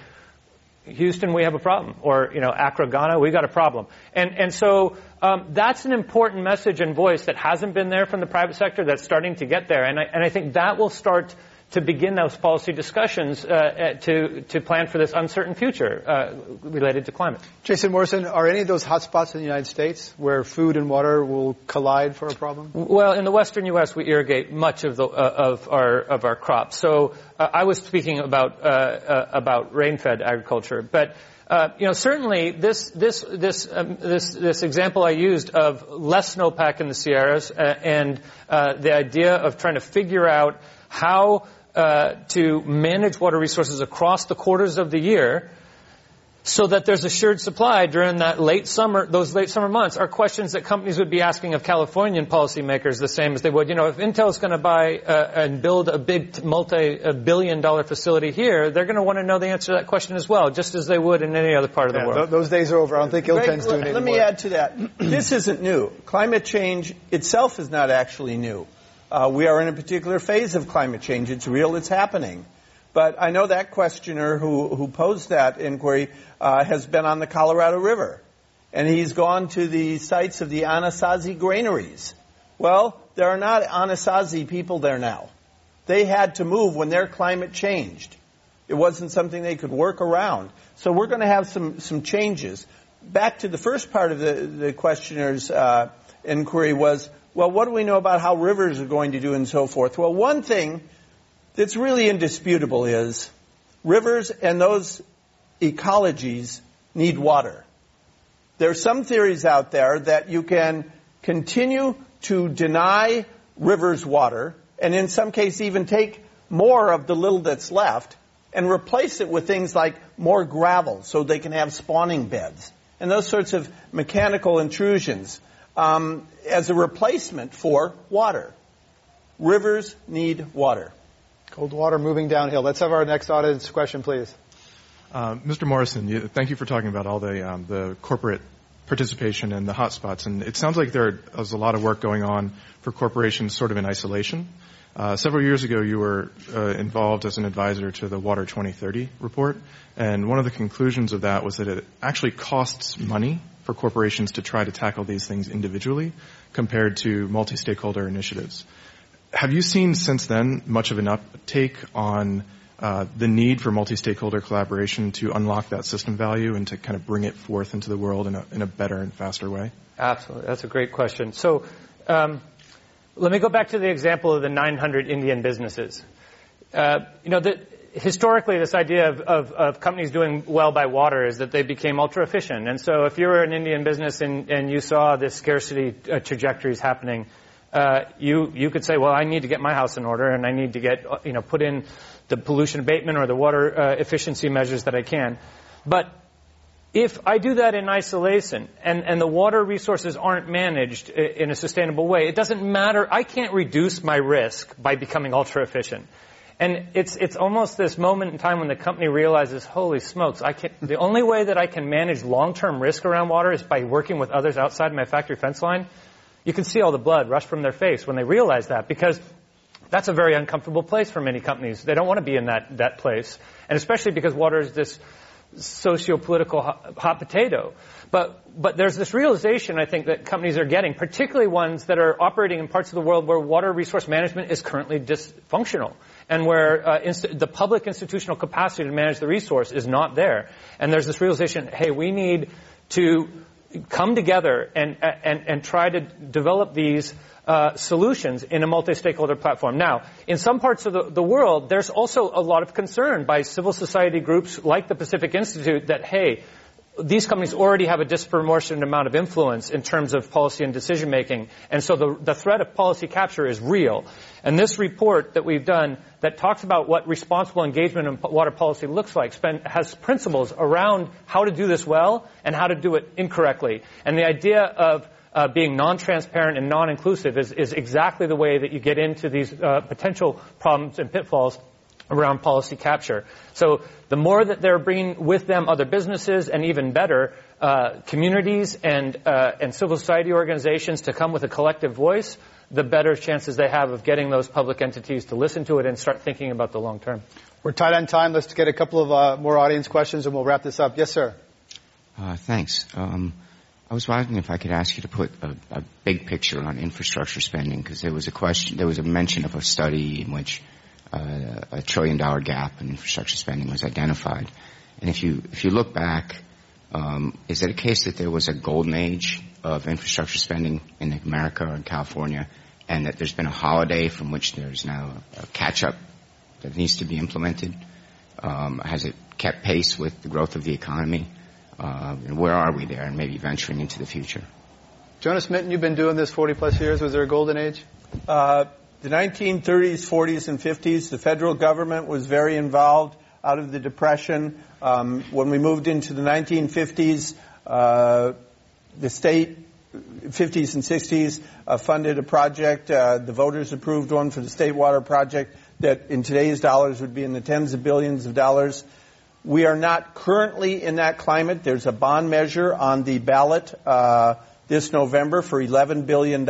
[0.85, 1.97] Houston, we have a problem.
[2.03, 3.87] Or, you know, Accra, Ghana, we got a problem.
[4.13, 8.21] And, and so, um, that's an important message and voice that hasn't been there from
[8.21, 9.85] the private sector that's starting to get there.
[9.85, 11.35] And I, and I think that will start
[11.75, 17.07] to begin those policy discussions uh, to, to plan for this uncertain future uh, related
[17.07, 17.41] to climate.
[17.65, 21.25] Jason Morrison, are any of those hotspots in the United States where food and water
[21.25, 22.71] will collide for a problem?
[22.75, 26.37] Well, in the western U.S., we irrigate much of, the, uh, of, our, of our
[26.37, 26.79] crops.
[26.79, 30.81] So uh, I was speaking about, uh, uh, about rain-fed agriculture.
[30.81, 31.17] But
[31.47, 36.35] uh, you know, certainly this this this um, this this example I used of less
[36.37, 38.19] snowpack in the Sierras uh, and
[38.49, 44.27] uh, the idea of trying to figure out how uh, to manage water resources across
[44.27, 45.51] the quarters of the year
[46.47, 50.53] so that there's assured supply during that late summer, those late summer months are questions
[50.53, 53.87] that companies would be asking of Californian policymakers the same as they would, you know,
[53.87, 58.85] if Intel's going to buy uh, and build a big multi-billion dollar facility here, they're
[58.85, 60.99] going to want to know the answer to that question as well, just as they
[60.99, 62.19] would in any other part of yeah, the world.
[62.19, 62.97] Th- those days are over.
[62.97, 64.77] I don't think Intel's doing it Let me add to that.
[64.99, 65.89] this isn't new.
[66.05, 68.67] Climate change itself is not actually new.
[69.11, 71.31] Uh, we are in a particular phase of climate change.
[71.31, 71.77] It's real.
[71.77, 72.45] It's happening.
[72.93, 76.09] But I know that questioner who, who posed that inquiry
[76.41, 78.21] uh, has been on the Colorado River.
[78.73, 82.15] And he's gone to the sites of the Anasazi granaries.
[82.59, 85.29] Well, there are not Anasazi people there now.
[85.87, 88.17] They had to move when their climate changed.
[88.69, 90.51] It wasn't something they could work around.
[90.77, 92.67] So we're going to have some, some changes.
[93.03, 95.91] Back to the first part of the, the questioner's uh,
[96.25, 99.49] inquiry was, well, what do we know about how rivers are going to do and
[99.49, 99.99] so forth?
[99.99, 100.81] Well, one thing
[101.57, 103.29] that's really indisputable is
[103.83, 105.03] rivers and those
[105.61, 106.61] ecologies
[106.95, 107.65] need water.
[108.59, 110.91] There are some theories out there that you can
[111.23, 113.27] continue to deny
[113.57, 118.17] rivers water and in some cases even take more of the little that's left
[118.53, 122.71] and replace it with things like more gravel so they can have spawning beds
[123.01, 125.41] and those sorts of mechanical intrusions
[125.77, 128.53] um, as a replacement for water.
[129.39, 130.93] Rivers need water.
[131.51, 132.63] Cold water moving downhill.
[132.63, 134.33] Let's have our next audience question, please.
[135.13, 135.67] Uh, Mr.
[135.67, 138.41] Morrison, you, thank you for talking about all the um, the corporate
[138.87, 140.27] participation and the hotspots.
[140.27, 142.53] And it sounds like there is a lot of work going on
[142.83, 144.49] for corporations sort of in isolation.
[144.97, 149.09] Uh, several years ago, you were uh, involved as an advisor to the Water 2030
[149.21, 149.57] report,
[149.97, 154.33] and one of the conclusions of that was that it actually costs money for corporations
[154.33, 156.13] to try to tackle these things individually
[156.53, 158.65] compared to multi-stakeholder initiatives.
[159.33, 162.45] Have you seen since then much of an uptake on
[162.79, 167.07] uh, the need for multi-stakeholder collaboration to unlock that system value and to kind of
[167.07, 169.73] bring it forth into the world in a, in a better and faster way?
[169.99, 170.47] Absolutely.
[170.47, 171.33] That's a great question.
[171.33, 171.65] So,
[172.07, 172.41] um,
[173.17, 176.03] let me go back to the example of the 900 Indian businesses.
[176.73, 177.61] Uh, you know, the,
[177.95, 182.01] historically, this idea of, of, of, companies doing well by water is that they became
[182.01, 182.69] ultra efficient.
[182.69, 186.19] And so, if you were an Indian business and, and you saw this scarcity uh,
[186.19, 187.27] trajectories happening,
[187.73, 190.45] uh, you you could say, well, I need to get my house in order, and
[190.45, 191.85] I need to get uh, you know put in
[192.29, 195.39] the pollution abatement or the water uh, efficiency measures that I can.
[195.87, 196.13] But
[196.93, 201.55] if I do that in isolation and, and the water resources aren't managed in a
[201.57, 203.07] sustainable way, it doesn't matter.
[203.11, 206.07] I can't reduce my risk by becoming ultra efficient.
[206.61, 210.53] And it's, it's almost this moment in time when the company realizes, holy smokes, I
[210.53, 214.19] can, the only way that I can manage long-term risk around water is by working
[214.19, 215.87] with others outside my factory fence line.
[216.45, 219.21] You can see all the blood rush from their face when they realize that because
[219.91, 221.83] that's a very uncomfortable place for many companies.
[221.83, 223.37] They don't want to be in that, that place.
[223.69, 225.01] And especially because water is this
[225.57, 227.75] socio-political hot, hot potato.
[228.11, 232.21] But, but there's this realization, I think, that companies are getting, particularly ones that are
[232.21, 235.95] operating in parts of the world where water resource management is currently dysfunctional
[236.29, 240.49] and where uh, inst- the public institutional capacity to manage the resource is not there.
[240.79, 242.51] And there's this realization, hey, we need
[242.91, 243.29] to
[243.89, 247.13] come together and, and, and try to develop these
[247.47, 249.77] uh, solutions in a multi-stakeholder platform.
[249.77, 253.43] Now, in some parts of the, the, world, there's also a lot of concern by
[253.43, 256.45] civil society groups like the Pacific Institute that, hey,
[257.03, 261.11] these companies already have a disproportionate amount of influence in terms of policy and decision
[261.11, 264.05] making, and so the, the threat of policy capture is real.
[264.45, 268.87] And this report that we've done that talks about what responsible engagement in water policy
[268.87, 272.95] looks like spend, has principles around how to do this well and how to do
[272.95, 273.83] it incorrectly.
[274.05, 278.73] And the idea of uh, being non-transparent and non-inclusive is, is, exactly the way that
[278.73, 281.59] you get into these uh, potential problems and pitfalls
[282.11, 283.25] around policy capture.
[283.55, 288.77] So the more that they're bringing with them other businesses and even better, uh, communities
[288.83, 292.37] and, uh, and civil society organizations to come with a collective voice,
[292.71, 295.99] the better chances they have of getting those public entities to listen to it and
[295.99, 297.23] start thinking about the long term.
[297.63, 298.33] We're tight on time.
[298.33, 300.99] Let's get a couple of uh, more audience questions and we'll wrap this up.
[300.99, 301.35] Yes, sir.
[302.19, 302.87] thanks.
[302.95, 303.33] Um,
[303.91, 306.79] I was wondering if I could ask you to put a, a big picture on
[306.79, 310.33] infrastructure spending because there was a question, there was a mention of a study in
[310.33, 310.84] which uh,
[311.15, 314.51] a trillion dollar gap in infrastructure spending was identified.
[315.01, 316.37] And if you if you look back,
[316.93, 321.13] um, is it a case that there was a golden age of infrastructure spending in
[321.25, 322.49] America or in California,
[322.89, 325.97] and that there's been a holiday from which there's now a catch up
[326.63, 327.75] that needs to be implemented?
[328.43, 331.27] Um, has it kept pace with the growth of the economy?
[331.79, 334.43] Uh, and where are we there, and maybe venturing into the future?
[335.21, 337.01] Jonas Minton, you've been doing this 40 plus years.
[337.01, 337.83] Was there a golden age?
[339.05, 344.59] The 1930s, 40s, and 50s, the federal government was very involved out of the Depression.
[344.81, 347.35] Um, when we moved into the 1950s,
[347.67, 348.33] uh,
[348.99, 349.59] the state
[349.95, 352.91] 50s and 60s uh, funded a project.
[352.91, 357.15] Uh, the voters approved one for the state water project that in today's dollars would
[357.15, 358.85] be in the tens of billions of dollars.
[359.45, 361.63] We are not currently in that climate.
[361.63, 364.37] There's a bond measure on the ballot uh,
[364.67, 366.47] this November for $11 billion.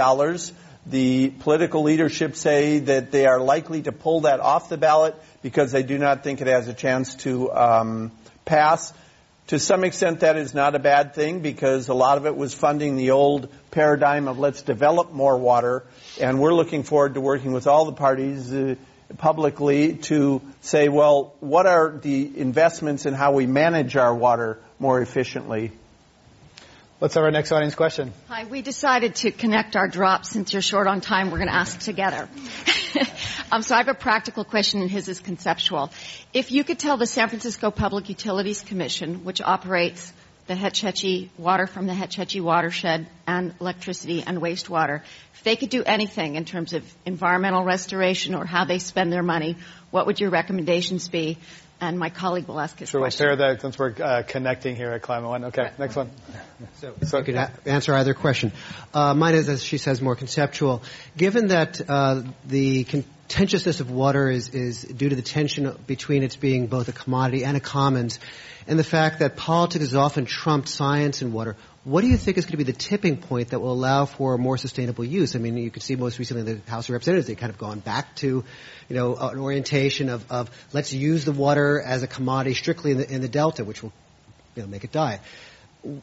[0.86, 5.72] The political leadership say that they are likely to pull that off the ballot because
[5.72, 8.12] they do not think it has a chance to um,
[8.44, 8.92] pass.
[9.48, 12.54] To some extent, that is not a bad thing because a lot of it was
[12.54, 15.84] funding the old paradigm of let's develop more water,
[16.20, 18.74] and we're looking forward to working with all the parties uh,
[19.18, 25.00] publicly to say, well, what are the investments in how we manage our water more
[25.00, 25.72] efficiently?
[27.04, 28.14] Let's have our next audience question.
[28.28, 31.30] Hi, we decided to connect our drops since you're short on time.
[31.30, 32.30] We're going to ask together.
[33.52, 35.92] um, so I have a practical question, and his is conceptual.
[36.32, 40.14] If you could tell the San Francisco Public Utilities Commission, which operates
[40.46, 45.02] the Hetch Hetchy water from the Hetch Hetchy watershed and electricity and wastewater,
[45.34, 49.22] if they could do anything in terms of environmental restoration or how they spend their
[49.22, 49.58] money,
[49.90, 51.36] what would your recommendations be?
[51.88, 53.26] And my colleague will ask his sure, question.
[53.26, 55.44] we'll pair that since we're uh, connecting here at Climate One.
[55.46, 56.10] Okay, next one.
[56.80, 58.52] So, so I could a- answer either question.
[58.92, 60.82] Uh, mine is, as she says, more conceptual.
[61.16, 62.84] Given that uh, the
[63.34, 67.44] contentiousness of water is, is due to the tension between its being both a commodity
[67.44, 68.20] and a commons,
[68.68, 72.38] and the fact that politics has often trumped science in water, what do you think
[72.38, 75.34] is going to be the tipping point that will allow for more sustainable use?
[75.34, 77.58] I mean, you can see most recently in the House of Representatives, they've kind of
[77.58, 78.44] gone back to,
[78.88, 82.98] you know, an orientation of, of let's use the water as a commodity strictly in
[82.98, 83.92] the, in the Delta, which will,
[84.54, 85.18] you know, make it die.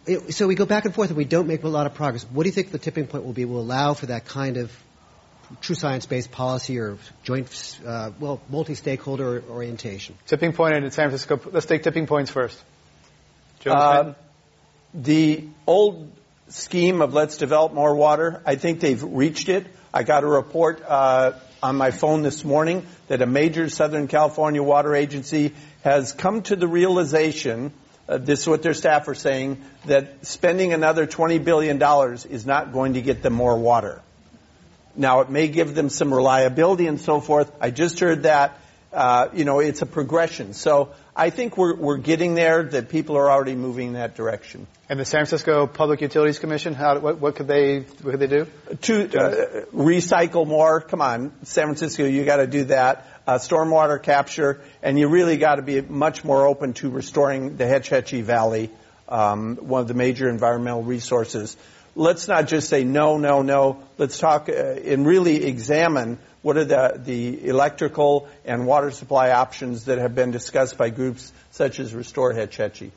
[0.05, 2.25] It, so we go back and forth and we don't make a lot of progress.
[2.25, 4.69] What do you think the tipping point will be will allow for that kind of
[5.61, 10.15] true science-based policy or joint, uh, well, multi-stakeholder orientation?
[10.27, 11.39] Tipping point in San Francisco.
[11.51, 12.61] Let's take tipping points first.
[13.65, 14.13] Uh,
[14.93, 16.11] the old
[16.49, 19.65] scheme of let's develop more water, I think they've reached it.
[19.93, 24.63] I got a report uh, on my phone this morning that a major Southern California
[24.63, 27.71] water agency has come to the realization,
[28.07, 31.81] uh, this is what their staff are saying, that spending another $20 billion
[32.29, 34.01] is not going to get them more water.
[34.95, 37.51] Now, it may give them some reliability and so forth.
[37.59, 38.57] I just heard that.
[38.93, 40.53] Uh, you know, it's a progression.
[40.53, 44.67] So I think we're, we're getting there, that people are already moving in that direction.
[44.89, 48.27] And the San Francisco Public Utilities Commission, how, what, what could they, what could they
[48.27, 48.47] do?
[48.81, 50.81] To uh, recycle more.
[50.81, 53.07] Come on, San Francisco, you got to do that.
[53.25, 57.67] Uh, stormwater capture, and you really got to be much more open to restoring the
[57.67, 58.71] Hetch Hetchy Valley,
[59.07, 61.55] um, one of the major environmental resources.
[61.95, 63.83] Let's not just say no, no, no.
[63.97, 69.85] Let's talk uh, and really examine what are the, the electrical and water supply options
[69.85, 72.91] that have been discussed by groups such as Restore Hetch Hetchy.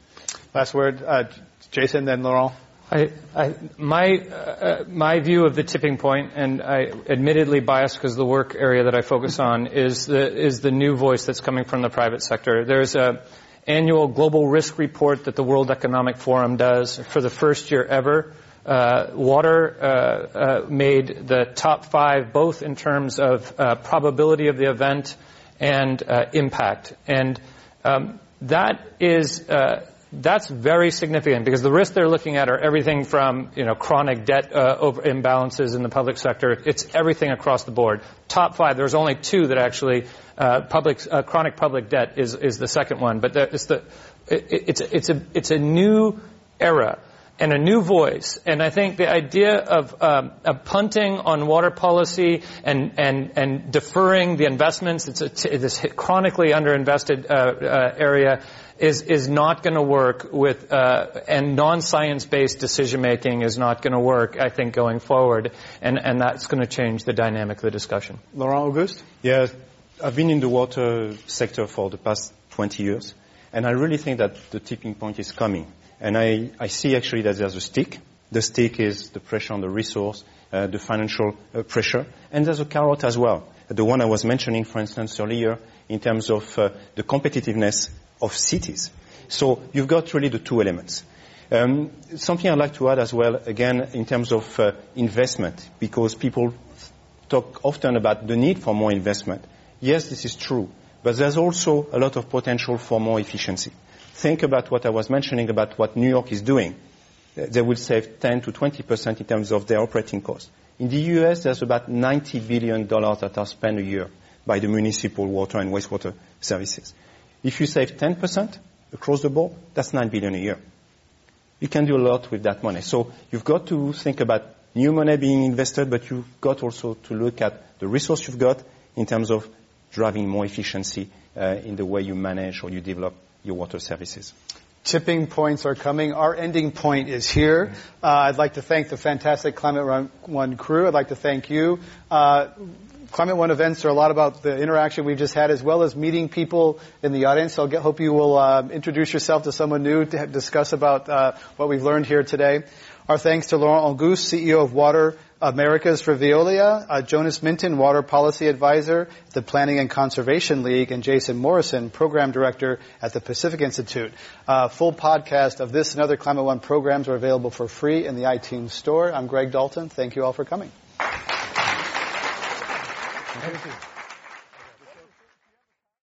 [0.54, 1.24] Last word, uh,
[1.70, 2.52] Jason, then Laurent.
[2.90, 8.14] I, I, my uh, my view of the tipping point, and I admittedly biased because
[8.14, 11.64] the work area that I focus on is the is the new voice that's coming
[11.64, 12.64] from the private sector.
[12.64, 13.24] There's a
[13.66, 18.34] annual global risk report that the World Economic Forum does for the first year ever.
[18.66, 24.56] Uh, water uh, uh, made the top five, both in terms of uh, probability of
[24.56, 25.16] the event
[25.60, 27.38] and uh, impact, and
[27.84, 29.46] um, that is
[30.20, 34.24] that's very significant because the risks they're looking at are everything from you know chronic
[34.24, 36.56] debt uh, over imbalances in the public sector.
[36.64, 38.02] It's everything across the board.
[38.28, 38.76] Top five.
[38.76, 40.06] There's only two that actually
[40.38, 43.82] uh, public uh, chronic public debt is is the second one, but it's the
[44.28, 46.20] it, it's it's a it's a new
[46.60, 46.98] era
[47.38, 48.38] and a new voice.
[48.46, 53.72] And I think the idea of, um, of punting on water policy and, and, and
[53.72, 58.42] deferring the investments, it's a t- this chronically underinvested uh, uh, area,
[58.78, 63.82] is is not going to work with uh, and non-science based decision making is not
[63.82, 64.36] going to work.
[64.40, 68.18] I think going forward, and and that's going to change the dynamic of the discussion.
[68.34, 69.02] Laurent Auguste.
[69.22, 69.46] Yeah,
[70.02, 73.14] I've been in the water sector for the past 20 years,
[73.52, 75.72] and I really think that the tipping point is coming.
[76.04, 77.98] And I, I see actually that there's a stick.
[78.30, 80.22] The stick is the pressure on the resource,
[80.52, 83.48] uh, the financial uh, pressure, and there's a carrot as well.
[83.68, 85.58] the one I was mentioning, for instance, earlier,
[85.88, 87.88] in terms of uh, the competitiveness
[88.20, 88.90] of cities.
[89.28, 91.04] So you've got really the two elements.
[91.50, 96.14] Um, something I'd like to add as well, again, in terms of uh, investment, because
[96.14, 96.52] people
[97.30, 99.42] talk often about the need for more investment.
[99.80, 100.68] Yes, this is true,
[101.02, 103.72] but there's also a lot of potential for more efficiency.
[104.14, 106.76] Think about what I was mentioning about what New York is doing.
[107.34, 110.50] They will save 10 to 20 percent in terms of their operating costs.
[110.78, 114.08] In the U.S., there's about $90 billion that are spent a year
[114.46, 116.94] by the municipal water and wastewater services.
[117.42, 118.56] If you save 10 percent
[118.92, 120.58] across the board, that's 9 billion a year.
[121.58, 122.82] You can do a lot with that money.
[122.82, 124.44] So you've got to think about
[124.76, 128.62] new money being invested, but you've got also to look at the resource you've got
[128.94, 129.48] in terms of
[129.90, 133.14] driving more efficiency uh, in the way you manage or you develop
[133.44, 134.32] your water services.
[134.82, 136.12] Tipping points are coming.
[136.12, 137.72] Our ending point is here.
[138.02, 140.86] Uh, I'd like to thank the fantastic Climate One crew.
[140.86, 141.78] I'd like to thank you.
[142.10, 142.48] Uh,
[143.10, 145.94] Climate One events are a lot about the interaction we've just had, as well as
[145.94, 147.54] meeting people in the audience.
[147.54, 151.32] So I hope you will uh, introduce yourself to someone new to discuss about uh,
[151.56, 152.64] what we've learned here today.
[153.08, 156.14] Our thanks to Laurent Auguste, CEO of Water Americas for
[156.88, 162.32] uh, Jonas Minton, Water Policy Advisor the Planning and Conservation League, and Jason Morrison, Program
[162.32, 164.12] Director at the Pacific Institute.
[164.48, 168.16] Uh, full podcast of this and other Climate One programs are available for free in
[168.16, 169.12] the iTunes Store.
[169.12, 169.90] I'm Greg Dalton.
[169.90, 170.70] Thank you all for coming.